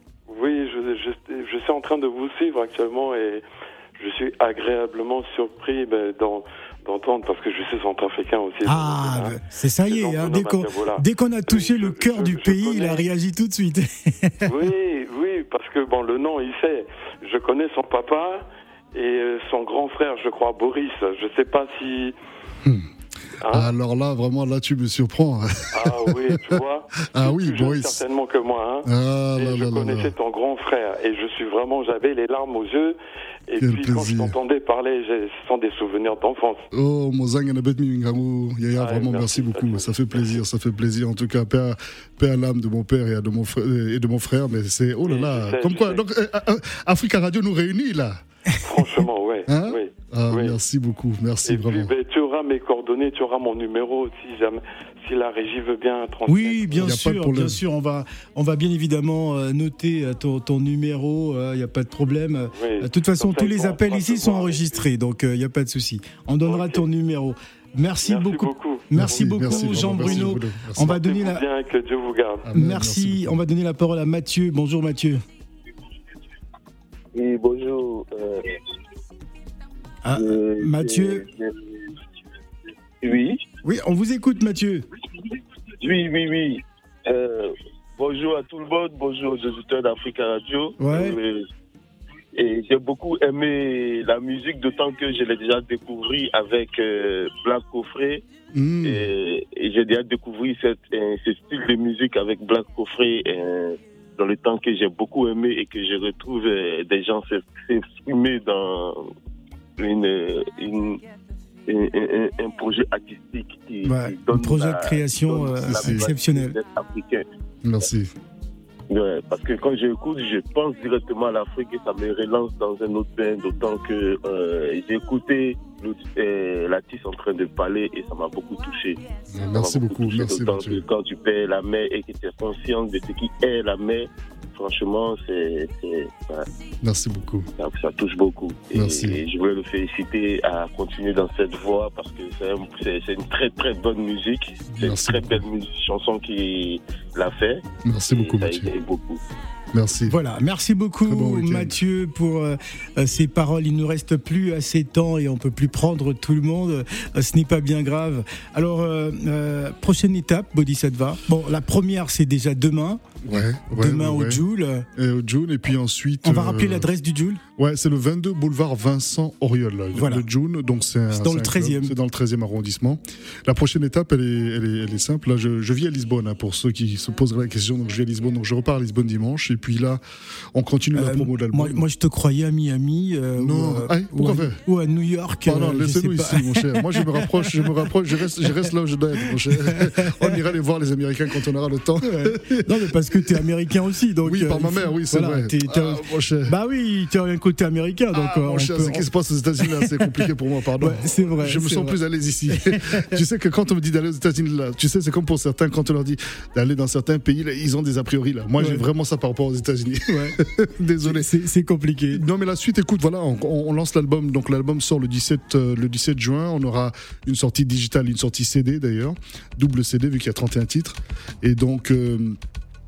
Oui, 0.41 0.67
je, 0.73 0.95
je, 0.95 1.33
je 1.51 1.57
suis 1.59 1.71
en 1.71 1.81
train 1.81 1.97
de 1.97 2.07
vous 2.07 2.29
suivre 2.37 2.61
actuellement 2.61 3.13
et 3.15 3.41
je 4.03 4.09
suis 4.11 4.31
agréablement 4.39 5.23
surpris 5.35 5.85
ben, 5.85 6.13
d'en- 6.19 6.43
d'entendre, 6.85 7.25
parce 7.25 7.39
que 7.41 7.49
je 7.51 7.61
suis 7.69 7.79
centrafricain 7.81 8.39
aussi. 8.39 8.63
Ah, 8.67 9.23
Hein. 9.25 9.29
c'est 9.49 9.69
ça 9.69 9.87
y 9.89 9.99
est. 10.01 10.15
Hein, 10.15 10.29
dès 10.99 11.13
qu'on 11.13 11.31
a 11.33 11.41
touché 11.41 11.73
Oui, 11.73 11.79
le 11.79 11.91
cœur 11.91 12.21
du 12.23 12.33
je 12.33 12.37
pays, 12.51 12.69
il 12.75 12.85
a 12.85 12.93
réagi 12.93 13.31
tout 13.33 13.47
de 13.47 13.53
suite. 13.53 13.79
Oui, 14.41 15.07
oui, 15.19 15.43
parce 15.51 15.67
que 15.73 15.83
bon, 15.85 16.03
le 16.03 16.17
nom, 16.19 16.39
il 16.39 16.51
sait. 16.61 16.85
Je 17.31 17.37
connais 17.39 17.67
son 17.75 17.81
papa 17.81 18.39
et 18.95 18.99
euh, 18.99 19.37
son 19.51 19.63
grand 19.63 19.87
frère, 19.89 20.15
je 20.23 20.29
crois, 20.29 20.53
Boris. 20.57 20.89
Je 21.01 21.27
sais 21.35 21.45
pas 21.45 21.65
si. 21.79 22.13
Hein 23.43 23.51
Alors 23.53 23.95
là, 23.95 24.13
vraiment, 24.13 24.45
là, 24.45 24.59
tu 24.59 24.75
me 24.75 24.87
surprends. 24.87 25.41
Ah 25.85 25.91
oui, 26.15 26.27
tu 26.49 26.55
vois. 26.55 26.87
Ah 27.13 27.31
oui, 27.31 27.51
plus 27.51 27.63
Boris. 27.63 27.81
Certainement 27.85 28.25
que 28.25 28.37
moi. 28.37 28.81
Hein. 28.85 28.89
Ah 28.89 29.37
Et 29.39 29.43
là 29.43 29.55
je 29.57 29.63
là 29.65 29.69
connaissais 29.71 30.03
là. 30.03 30.11
ton 30.11 30.29
grand 30.31 30.55
frère 30.57 30.93
et 31.03 31.13
je 31.13 31.27
suis 31.35 31.43
vraiment, 31.45 31.83
j'avais 31.83 32.13
les 32.13 32.27
larmes 32.27 32.55
aux 32.55 32.63
yeux. 32.63 32.95
Et 33.47 33.59
Quel 33.59 33.71
puis 33.73 33.81
quand 33.83 34.01
je 34.03 34.13
plaisir. 34.13 34.17
t'entendais 34.25 34.59
parler, 34.61 35.03
j'ai- 35.05 35.27
ce 35.27 35.47
sont 35.47 35.57
des 35.57 35.71
souvenirs 35.77 36.15
d'enfance. 36.21 36.55
Oh, 36.73 37.11
Mozang 37.13 37.49
Anabet 37.49 37.73
Mingangu. 37.79 38.53
Yaya, 38.59 38.85
vraiment, 38.85 39.11
merci, 39.11 39.41
merci 39.41 39.41
beaucoup. 39.41 39.77
Ça 39.79 39.93
fait 39.93 40.05
plaisir, 40.05 40.45
ça 40.45 40.57
fait 40.57 40.71
plaisir. 40.71 41.09
En 41.09 41.13
tout 41.13 41.27
cas, 41.27 41.43
paix 41.45 41.57
à, 41.57 41.75
paix 42.17 42.29
à 42.29 42.37
l'âme 42.37 42.61
de 42.61 42.67
mon 42.67 42.83
père 42.83 43.05
et 43.07 43.15
à 43.15 43.21
de 43.21 43.29
mon 43.29 43.43
frère, 43.43 43.65
et 43.65 43.99
de 43.99 44.07
mon 44.07 44.19
frère. 44.19 44.47
Mais 44.49 44.63
c'est, 44.63 44.93
oh 44.93 45.07
là 45.07 45.17
là. 45.17 45.51
sais, 45.51 45.59
Comme 45.61 45.75
quoi, 45.75 45.89
sais. 45.89 45.95
donc, 45.95 46.11
euh, 46.17 46.27
euh, 46.49 46.55
Africa 46.85 47.19
Radio 47.19 47.41
nous 47.41 47.53
réunit, 47.53 47.93
là. 47.93 48.13
Franchement, 48.47 49.25
ouais. 49.25 49.43
Hein 49.47 49.71
oui. 49.73 49.89
Ah, 50.13 50.31
Oui. 50.35 50.43
merci 50.43 50.79
beaucoup. 50.79 51.11
Merci 51.21 51.53
Et 51.53 51.57
vraiment. 51.57 51.85
puis, 51.85 51.95
ben, 51.97 52.05
tu 52.09 52.19
auras 52.19 52.43
mes 52.43 52.59
coordonnées, 52.59 53.11
tu 53.11 53.23
auras 53.23 53.39
mon 53.39 53.55
numéro 53.55 54.07
si 54.07 54.37
jamais, 54.39 54.59
si 55.07 55.15
la 55.15 55.29
régie 55.31 55.59
veut 55.59 55.77
bien 55.77 56.05
transmettre. 56.07 56.31
Oui, 56.31 56.67
bien 56.67 56.87
sûr, 56.89 57.31
bien 57.31 57.47
sûr. 57.47 57.73
On 57.73 57.81
va, 57.81 58.05
on 58.35 58.43
va 58.43 58.55
bien 58.55 58.69
évidemment 58.69 59.35
euh, 59.35 59.51
noter 59.51 60.03
euh, 60.05 60.13
ton, 60.13 60.39
ton 60.39 60.59
numéro. 60.59 61.33
Il 61.53 61.57
n'y 61.57 61.63
a 61.63 61.67
pas 61.67 61.83
de 61.83 61.89
problème. 61.89 62.49
Oui. 62.61 62.67
Euh, 62.69 62.81
De 62.83 62.87
toute 62.87 63.05
façon, 63.05 63.33
tous 63.33 63.47
les 63.47 63.65
appels 63.65 63.95
ici 63.95 64.17
sont 64.17 64.31
enregistrés, 64.33 64.97
donc 64.97 65.23
il 65.23 65.37
n'y 65.37 65.43
a 65.43 65.49
pas 65.49 65.63
de 65.63 65.69
souci. 65.69 65.99
On 66.27 66.37
donnera 66.37 66.69
ton 66.69 66.87
numéro. 66.87 67.33
Merci, 67.77 68.13
Merci 68.13 68.23
beaucoup. 68.23 68.45
beaucoup. 68.45 68.77
Merci, 68.89 69.25
beaucoup, 69.25 69.41
merci, 69.41 69.65
vraiment, 69.65 69.73
Jean 69.81 69.93
merci, 69.95 70.15
Bruno. 70.19 70.31
Bruno. 70.35 70.47
Merci. 70.67 70.81
On 70.81 70.85
va 70.85 70.99
donner 70.99 71.23
la. 71.23 71.39
bien, 71.39 71.63
que 71.63 71.77
Dieu 71.79 71.97
vous 71.97 72.13
garde. 72.13 72.39
Amen, 72.45 72.65
Merci. 72.67 73.25
On 73.29 73.35
va 73.35 73.45
donner 73.45 73.63
la 73.63 73.73
parole 73.73 73.99
à 73.99 74.05
Mathieu. 74.05 74.49
Bonjour 74.53 74.81
Mathieu. 74.81 75.17
Oui, 77.15 77.37
bonjour. 77.37 78.05
euh, 78.13 78.41
Ah, 80.03 80.17
je- 80.19 80.63
Mathieu. 80.65 81.25
je- 81.39 81.43
je- 81.43 83.09
Oui, 83.09 83.37
Oui, 83.63 83.79
on 83.87 83.93
vous 83.93 84.11
écoute, 84.13 84.43
Mathieu. 84.43 84.81
oui, 85.83 86.09
oui, 86.11 86.27
oui. 86.29 86.59
Euh, 87.07 87.51
bonjour 87.97 88.37
à 88.37 88.43
tout 88.43 88.59
le 88.59 88.65
monde, 88.67 88.91
bonjour 88.99 89.33
aux 89.33 89.45
auditeurs 89.45 89.81
d'Africa 89.83 90.25
Radio. 90.25 90.73
Ouais. 90.79 91.11
Euh, 91.15 91.43
et 92.37 92.63
j'ai 92.69 92.77
beaucoup 92.77 93.15
aimé 93.21 94.03
la 94.03 94.19
musique, 94.19 94.59
d'autant 94.59 94.91
que 94.91 95.11
je 95.13 95.23
l'ai 95.23 95.37
déjà 95.37 95.61
découvert 95.61 96.29
avec 96.33 96.77
euh, 96.79 97.27
Black 97.45 97.63
Coffret. 97.71 98.23
Hmm. 98.53 98.85
Et, 98.85 99.47
et 99.55 99.71
j'ai 99.71 99.85
déjà 99.85 100.03
découvert 100.03 100.55
cette, 100.61 100.79
euh, 100.93 101.15
ce 101.25 101.33
style 101.33 101.61
de 101.69 101.75
musique 101.75 102.17
avec 102.17 102.39
Black 102.41 102.65
Coffret 102.75 103.21
euh, 103.27 103.75
dans 104.17 104.25
le 104.25 104.37
temps 104.37 104.57
que 104.57 104.73
j'ai 104.75 104.87
beaucoup 104.87 105.27
aimé 105.27 105.49
et 105.57 105.65
que 105.65 105.79
je 105.83 105.95
retrouve 106.05 106.45
euh, 106.45 106.83
des 106.83 107.03
gens 107.03 107.21
s'ex- 107.29 107.43
s'exprimer 107.67 108.39
dans 108.39 109.07
une, 109.79 110.43
une, 110.59 110.97
un, 111.67 111.73
un- 111.73 112.45
un 112.45 112.49
projet 112.51 112.85
artistique 112.91 113.59
qui, 113.67 113.87
Ouais, 113.87 114.13
qui 114.13 114.19
donne 114.25 114.35
un 114.35 114.39
projet 114.39 114.65
la- 114.67 114.73
de 114.73 114.85
création 114.85 115.47
euh, 115.47 115.55
exceptionnel. 115.89 116.53
Merci. 117.63 118.11
Ouais, 118.89 119.19
parce 119.29 119.41
que 119.41 119.53
quand 119.53 119.75
j'écoute, 119.75 120.19
je 120.19 120.39
pense 120.53 120.75
directement 120.83 121.25
à 121.27 121.31
l'Afrique 121.31 121.69
et 121.73 121.79
ça 121.83 121.91
me 121.93 122.11
relance 122.13 122.55
dans 122.57 122.77
un 122.81 122.93
autre 122.93 123.09
bain, 123.17 123.35
d'autant 123.37 123.77
que 123.79 124.17
euh, 124.25 124.79
j'ai 124.87 124.95
écouté 124.95 125.57
euh, 126.17 126.67
l'artiste 126.67 127.05
en 127.05 127.11
train 127.11 127.33
de 127.33 127.45
parler 127.45 127.89
et 127.93 128.03
ça 128.07 128.15
m'a 128.15 128.27
beaucoup 128.27 128.55
touché. 128.55 128.95
Merci 129.51 129.79
beaucoup. 129.79 130.05
touché, 130.05 130.17
Merci, 130.19 130.39
d'autant 130.39 130.53
Mathieu. 130.55 130.81
que 130.81 130.85
quand 130.87 131.03
tu 131.03 131.15
perds 131.15 131.47
la 131.49 131.61
mer 131.61 131.87
et 131.91 132.01
que 132.03 132.11
tu 132.11 132.25
es 132.25 132.29
conscient 132.39 132.83
de 132.85 132.97
ce 132.99 133.11
qui 133.13 133.29
est 133.43 133.61
la 133.63 133.75
mer, 133.77 134.07
franchement, 134.53 135.15
c'est, 135.27 135.67
Merci 136.83 137.09
beaucoup. 137.09 137.43
ça, 137.57 137.69
ça 137.81 137.91
touche 137.93 138.15
beaucoup. 138.15 138.49
Et, 138.71 138.79
Merci. 138.79 139.05
et 139.11 139.27
je 139.27 139.37
voulais 139.37 139.55
le 139.55 139.63
féliciter 139.63 140.41
à 140.43 140.67
continuer 140.77 141.13
dans 141.13 141.29
cette 141.35 141.55
voie 141.57 141.89
parce 141.95 142.11
que 142.13 142.21
c'est, 142.39 142.51
un- 142.51 142.67
c'est- 142.81 143.01
c'est 143.05 143.13
une 143.13 143.27
très 143.27 143.49
très 143.49 143.73
bonne 143.73 143.97
musique. 143.99 144.53
C'est 144.79 144.87
une 144.87 144.93
très 144.95 145.19
beaucoup. 145.21 145.27
belle 145.29 145.51
musique, 145.51 145.73
chanson 145.85 146.19
qu'il 146.19 146.79
a 147.19 147.31
fait. 147.31 147.59
Merci 147.85 148.15
beaucoup, 148.15 148.37
Mathieu. 148.37 148.71
beaucoup. 148.87 149.19
Merci. 149.75 150.09
Voilà, 150.09 150.37
merci 150.41 150.73
beaucoup 150.73 151.07
bon. 151.07 151.35
Mathieu 151.43 152.09
pour 152.13 152.41
euh, 152.41 152.55
euh, 152.97 153.05
ces 153.05 153.27
paroles. 153.27 153.67
Il 153.67 153.75
ne 153.75 153.83
reste 153.83 154.15
plus 154.15 154.53
assez 154.53 154.83
de 154.83 154.87
temps 154.89 155.17
et 155.17 155.27
on 155.27 155.37
peut 155.37 155.51
plus 155.51 155.67
prendre 155.67 156.13
tout 156.13 156.33
le 156.33 156.41
monde. 156.41 156.85
Euh, 157.15 157.21
ce 157.21 157.35
n'est 157.35 157.45
pas 157.45 157.59
bien 157.59 157.83
grave. 157.83 158.23
Alors, 158.53 158.81
euh, 158.81 159.11
euh, 159.27 159.71
prochaine 159.81 160.15
étape, 160.15 160.47
Bodhisattva. 160.55 161.17
Bon, 161.29 161.43
la 161.49 161.61
première, 161.61 162.09
c'est 162.09 162.25
déjà 162.25 162.55
demain. 162.55 162.99
Ouais, 163.29 163.51
ouais, 163.75 163.87
demain 163.87 164.09
ouais, 164.09 164.27
au. 164.27 164.29
Joule. 164.31 164.65
Et 164.97 165.07
au 165.07 165.21
June, 165.25 165.51
et 165.51 165.57
puis 165.57 165.77
ensuite. 165.77 166.21
On 166.27 166.31
va 166.31 166.41
euh, 166.41 166.45
rappeler 166.45 166.67
l'adresse 166.67 167.01
du 167.01 167.11
Joule. 167.15 167.35
Ouais, 167.57 167.75
c'est 167.77 167.89
le 167.89 167.95
22 167.95 168.33
boulevard 168.33 168.75
Vincent 168.75 169.33
Auriol, 169.39 169.75
là, 169.77 169.85
Voilà. 169.95 170.17
le 170.17 170.23
June. 170.27 170.61
Donc 170.61 170.83
c'est 170.83 170.99
dans 171.23 171.33
le 171.33 171.39
un 171.39 171.43
club, 171.43 171.63
13e. 171.63 171.83
C'est 171.87 171.95
dans 171.95 172.03
le 172.03 172.09
13e 172.09 172.41
arrondissement. 172.43 172.99
La 173.47 173.53
prochaine 173.53 173.83
étape, 173.83 174.11
elle 174.11 174.21
est, 174.21 174.55
elle 174.57 174.65
est, 174.65 174.83
elle 174.83 174.93
est 174.93 174.97
simple. 174.99 175.29
Là, 175.29 175.37
je, 175.37 175.61
je 175.61 175.73
vis 175.73 175.87
à 175.87 175.89
Lisbonne, 175.89 176.27
hein, 176.27 176.35
pour 176.35 176.53
ceux 176.55 176.71
qui 176.71 176.97
se 176.97 177.11
poseraient 177.11 177.43
la 177.43 177.47
question. 177.47 177.77
Donc 177.77 177.89
je 177.89 177.95
vis 177.95 178.01
à 178.01 178.05
Lisbonne, 178.05 178.33
donc 178.33 178.45
je 178.45 178.53
repars 178.55 178.75
à 178.75 178.79
Lisbonne 178.79 179.07
dimanche. 179.07 179.51
Et 179.51 179.57
puis 179.57 179.77
là, 179.77 179.99
on 180.53 180.63
continue 180.63 180.97
la 180.97 181.03
Euh, 181.03 181.13
promo 181.13 181.37
de 181.37 181.41
l'album. 181.43 181.57
moi, 181.57 181.69
moi, 181.73 181.87
je 181.87 181.97
te 181.97 182.07
croyais 182.07 182.45
à 182.45 182.51
Miami. 182.51 183.13
euh, 183.15 183.41
Non. 183.41 183.71
ou, 183.71 183.77
euh, 183.77 183.87
Ah, 183.89 183.97
ou 184.11 184.27
à, 184.29 184.35
faire 184.35 184.51
ou 184.67 184.79
à 184.79 184.85
New 184.85 185.01
York. 185.01 185.47
Non, 185.47 185.69
euh, 185.69 185.73
je 185.77 185.83
laissez-nous 185.83 186.11
ici, 186.13 186.35
mon 186.43 186.53
cher. 186.53 186.81
Moi, 186.81 186.91
je 186.91 186.99
me 186.99 187.09
rapproche, 187.11 187.51
je 187.55 187.61
me 187.61 187.69
rapproche, 187.71 188.07
je 188.07 188.15
reste, 188.17 188.41
je 188.45 188.51
reste 188.51 188.73
là 188.73 188.81
où 188.81 188.85
je 188.87 188.95
dois 188.95 189.11
être, 189.11 189.31
mon 189.31 189.37
cher. 189.37 189.57
On 190.21 190.35
ira 190.35 190.49
aller 190.49 190.59
voir 190.59 190.79
les 190.79 190.91
Américains 190.91 191.27
quand 191.31 191.39
on 191.51 191.55
aura 191.55 191.69
le 191.69 191.79
temps. 191.79 191.99
Non, 192.01 192.77
mais 192.81 192.87
parce 192.91 193.09
que 193.09 193.14
tu 193.19 193.33
es 193.33 193.37
américain 193.37 193.81
aussi. 193.83 194.13
Donc, 194.13 194.31
oui, 194.31 194.43
euh, 194.43 194.47
par 194.47 194.57
il 194.59 194.63
ma 194.63 194.71
mère, 194.71 194.93
oui, 194.93 195.03
c'est 195.05 195.19
voilà, 195.19 195.37
vrai. 195.39 195.47
t'es- 195.47 195.57
t'es- 195.59 195.67
Ah, 195.77 195.95
mon 196.11 196.19
cher. 196.19 196.47
Bah 196.49 196.65
oui, 196.69 197.07
tu 197.09 197.17
as 197.19 197.23
un 197.23 197.37
côté 197.37 197.65
américain. 197.65 198.11
Donc, 198.11 198.25
Ah, 198.35 198.39
euh, 198.39 198.41
mon 198.41 198.53
on 198.53 198.57
cher, 198.57 198.77
peut- 198.77 198.83
ce 198.85 198.89
qui 198.91 199.03
se 199.03 199.11
passe 199.11 199.31
aux 199.31 199.37
États-Unis, 199.37 199.73
c'est 199.87 199.97
compliqué 199.97 200.35
pour 200.35 200.47
moi, 200.47 200.61
pardon. 200.63 200.87
Ouais, 200.87 200.93
c'est 201.05 201.23
vrai, 201.23 201.47
Je 201.47 201.59
me 201.59 201.67
sens 201.67 201.83
vrai. 201.83 201.85
plus 201.93 202.03
à 202.03 202.09
l'aise 202.09 202.27
ici. 202.27 202.51
tu 203.17 203.25
sais 203.25 203.37
que 203.39 203.49
quand 203.49 203.71
on 203.71 203.75
me 203.75 203.81
dit 203.81 203.91
d'aller 203.91 204.09
aux 204.09 204.13
États-Unis, 204.13 204.55
là, 204.57 204.71
tu 204.77 204.87
sais, 204.89 205.01
c'est 205.01 205.11
comme 205.11 205.25
pour 205.25 205.39
certains, 205.39 205.69
quand 205.69 205.89
on 205.89 205.93
leur 205.93 206.03
dit 206.03 206.17
d'aller 206.55 206.75
dans 206.75 206.87
certains 206.87 207.19
pays, 207.19 207.43
là, 207.43 207.51
ils 207.53 207.75
ont 207.77 207.81
des 207.81 207.97
a 207.97 208.03
priori, 208.03 208.33
là. 208.33 208.45
Moi, 208.49 208.63
j'ai 208.63 208.75
vraiment 208.75 209.03
ça 209.03 209.17
par 209.17 209.29
rapport 209.31 209.47
aux 209.47 209.55
États-Unis. 209.55 209.99
Ouais. 210.09 210.65
Désolé. 210.79 211.23
C'est 211.23 211.47
c'est 211.47 211.63
compliqué. 211.63 212.17
Non 212.19 212.37
mais 212.37 212.45
la 212.45 212.55
suite, 212.55 212.79
écoute, 212.79 213.01
voilà, 213.01 213.19
on, 213.21 213.37
on 213.43 213.73
lance 213.73 213.95
l'album. 213.95 214.31
Donc 214.31 214.49
l'album 214.49 214.81
sort 214.81 214.99
le 214.99 215.07
17, 215.07 215.39
euh, 215.55 215.75
le 215.75 215.87
17 215.89 216.19
juin. 216.19 216.49
On 216.49 216.61
aura 216.63 216.91
une 217.27 217.35
sortie 217.35 217.65
digitale, 217.65 218.09
une 218.09 218.17
sortie 218.17 218.45
CD 218.45 218.79
d'ailleurs, 218.79 219.13
double 219.57 219.83
CD 219.83 220.07
vu 220.09 220.17
qu'il 220.19 220.27
y 220.27 220.29
a 220.29 220.33
31 220.33 220.65
titres. 220.65 220.95
Et 221.43 221.55
donc 221.55 221.91
euh, 221.91 222.17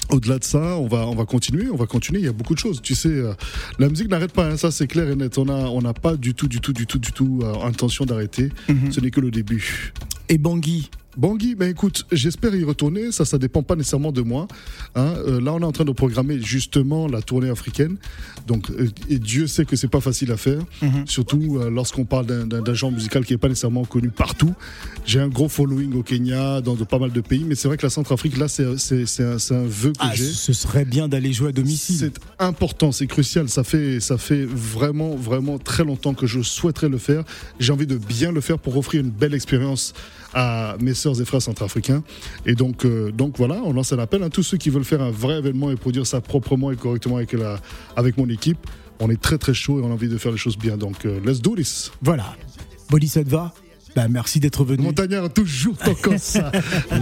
au-delà 0.09 0.39
de 0.39 0.43
ça, 0.43 0.77
on 0.77 0.87
va 0.87 1.05
on 1.07 1.15
va 1.15 1.25
continuer, 1.25 1.69
on 1.71 1.75
va 1.75 1.85
continuer. 1.85 2.19
Il 2.19 2.25
y 2.25 2.29
a 2.29 2.33
beaucoup 2.33 2.53
de 2.53 2.59
choses. 2.59 2.81
Tu 2.81 2.95
sais, 2.95 3.09
euh, 3.09 3.33
la 3.79 3.89
musique 3.89 4.09
n'arrête 4.09 4.31
pas. 4.33 4.47
hein, 4.51 4.57
ça 4.57 4.71
c'est 4.71 4.87
clair 4.87 5.09
et 5.09 5.15
net. 5.15 5.37
On 5.37 5.49
a 5.49 5.67
on 5.69 5.81
n'a 5.81 5.93
pas 5.93 6.15
du 6.15 6.33
tout, 6.33 6.47
du 6.47 6.59
tout, 6.61 6.73
du 6.73 6.85
tout, 6.87 6.99
du 6.99 7.11
tout 7.11 7.39
euh, 7.43 7.53
intention 7.65 8.05
d'arrêter. 8.05 8.49
Mhm. 8.69 8.91
Ce 8.91 8.99
n'est 8.99 9.11
que 9.11 9.19
le 9.21 9.31
début. 9.31 9.93
Et 10.29 10.37
Bangui? 10.37 10.89
Bangui, 11.17 11.55
ben 11.55 11.69
écoute, 11.69 12.05
j'espère 12.11 12.53
y 12.55 12.63
retourner. 12.63 13.11
Ça, 13.11 13.25
ça 13.25 13.37
dépend 13.39 13.63
pas 13.63 13.75
nécessairement 13.75 14.11
de 14.11 14.21
moi. 14.21 14.47
hein. 14.95 15.15
Euh, 15.27 15.41
là, 15.41 15.53
on 15.53 15.59
est 15.59 15.65
en 15.65 15.71
train 15.71 15.83
de 15.85 15.91
programmer 15.91 16.39
justement 16.39 17.07
la 17.07 17.21
tournée 17.23 17.49
africaine. 17.49 17.97
Donc, 18.45 18.69
euh, 18.69 18.87
et 19.09 19.17
Dieu 19.17 19.47
sait 19.47 19.65
que 19.65 19.75
c'est 19.75 19.87
pas 19.87 19.99
facile 19.99 20.31
à 20.31 20.37
faire. 20.37 20.59
Mhm. 20.83 21.07
Surtout 21.07 21.57
euh, 21.59 21.69
lorsqu'on 21.71 22.05
parle 22.05 22.27
d'un- 22.27 22.73
genre 22.75 22.91
musical 22.91 23.25
qui 23.25 23.33
est 23.33 23.37
pas 23.37 23.47
nécessairement 23.49 23.83
connu 23.85 24.09
partout. 24.09 24.53
J'ai 25.05 25.19
un 25.19 25.27
gros 25.27 25.49
following 25.49 25.93
au 25.95 26.03
Kenya, 26.03 26.61
dans 26.61 26.75
de 26.75 26.83
pas 26.83 26.99
mal 26.99 27.11
de 27.11 27.21
pays, 27.21 27.43
mais 27.47 27.55
c'est 27.55 27.67
vrai 27.67 27.77
que 27.77 27.85
la 27.85 27.89
Centrafrique, 27.89 28.37
là, 28.37 28.47
c'est 28.47 28.63
un, 28.65 28.75
un 29.55 29.65
vœu 29.67 29.91
que 29.93 29.97
Ah, 29.99 30.11
j'ai. 30.13 30.23
ce 30.25 30.53
serait 30.53 30.85
bien 30.85 31.07
d'aller 31.07 31.33
jouer 31.33 31.49
à 31.49 31.51
domicile. 31.51 31.95
C'est 31.97 32.19
important, 32.39 32.91
c'est 32.91 33.07
crucial. 33.07 33.49
Ça 33.49 33.63
fait, 33.63 33.99
ça 33.99 34.17
fait 34.19 34.45
vraiment, 34.45 35.15
vraiment 35.15 35.57
très 35.57 35.83
longtemps 35.83 36.13
que 36.13 36.27
je 36.27 36.41
souhaiterais 36.41 36.89
le 36.89 36.99
faire. 36.99 37.23
J'ai 37.59 37.73
envie 37.73 37.87
de 37.87 37.97
bien 37.97 38.31
le 38.31 38.41
faire 38.41 38.59
pour 38.59 38.77
offrir 38.77 39.01
une 39.01 39.09
belle 39.09 39.33
expérience 39.33 39.93
à 40.33 40.75
mes 40.79 40.93
sœurs 40.93 41.19
et 41.21 41.25
frères 41.25 41.41
centrafricains. 41.41 42.03
Et 42.45 42.55
donc, 42.55 42.85
euh, 42.85 43.11
donc 43.11 43.37
voilà, 43.37 43.61
on 43.63 43.73
lance 43.73 43.93
un 43.93 43.99
appel 43.99 44.23
à 44.23 44.29
tous 44.29 44.43
ceux 44.43 44.57
qui 44.57 44.69
veulent 44.69 44.83
faire 44.83 45.01
un 45.01 45.11
vrai 45.11 45.39
événement 45.39 45.71
et 45.71 45.75
produire 45.75 46.05
ça 46.05 46.21
proprement 46.21 46.71
et 46.71 46.75
correctement 46.75 47.17
avec, 47.17 47.33
la, 47.33 47.59
avec 47.95 48.17
mon 48.17 48.29
équipe. 48.29 48.59
On 48.99 49.09
est 49.09 49.21
très 49.21 49.37
très 49.37 49.53
chaud 49.53 49.79
et 49.79 49.83
on 49.83 49.91
a 49.91 49.93
envie 49.93 50.09
de 50.09 50.17
faire 50.17 50.31
les 50.31 50.37
choses 50.37 50.57
bien. 50.57 50.77
Donc, 50.77 51.05
euh, 51.05 51.19
let's 51.25 51.41
do 51.41 51.55
this. 51.55 51.91
Voilà. 52.01 52.35
Body, 52.89 53.07
ça 53.07 53.23
te 53.23 53.29
va 53.29 53.53
bah, 53.95 54.07
Merci 54.07 54.39
d'être 54.39 54.63
venu. 54.63 54.83
Montagnard 54.83 55.31
toujours 55.31 55.77
comme 56.01 56.17
ça. 56.17 56.51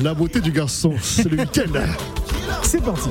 La 0.01 0.13
beauté 0.13 0.41
du 0.41 0.51
garçon, 0.51 0.93
c'est 1.01 1.29
le 1.29 1.37
week-end. 1.37 1.71
C'est 2.63 2.81
parti. 2.81 3.09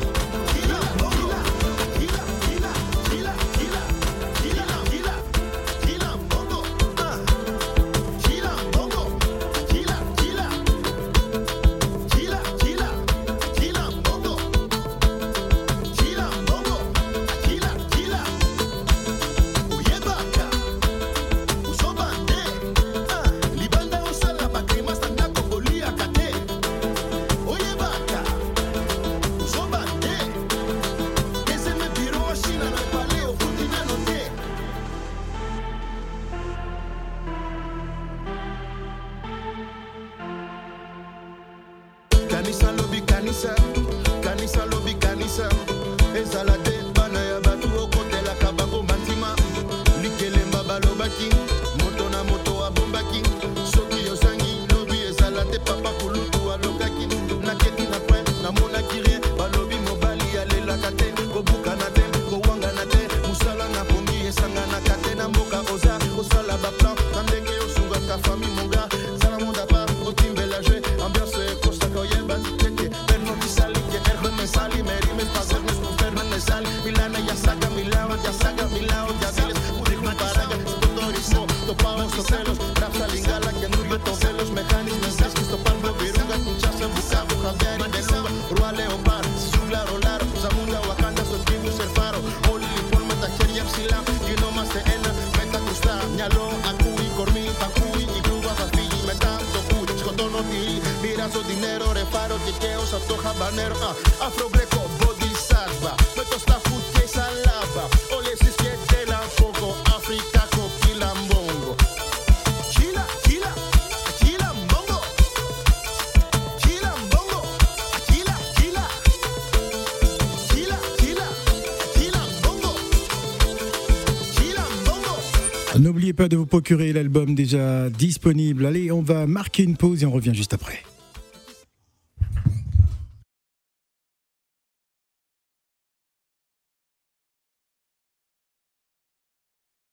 Ah, 125.75 125.79
N'oubliez 125.79 126.13
pas 126.13 126.29
de 126.29 126.37
vous 126.37 126.47
procurer 126.47 126.93
l'album 126.93 127.35
déjà 127.35 127.91
disponible. 127.91 128.65
Allez, 128.65 128.93
on 128.93 129.03
va 129.03 129.27
marquer 129.27 129.65
une 129.65 129.77
pause 129.77 130.03
et 130.03 130.07
on 130.07 130.13
revient 130.13 130.35
juste 130.35 130.55
après. 130.55 130.83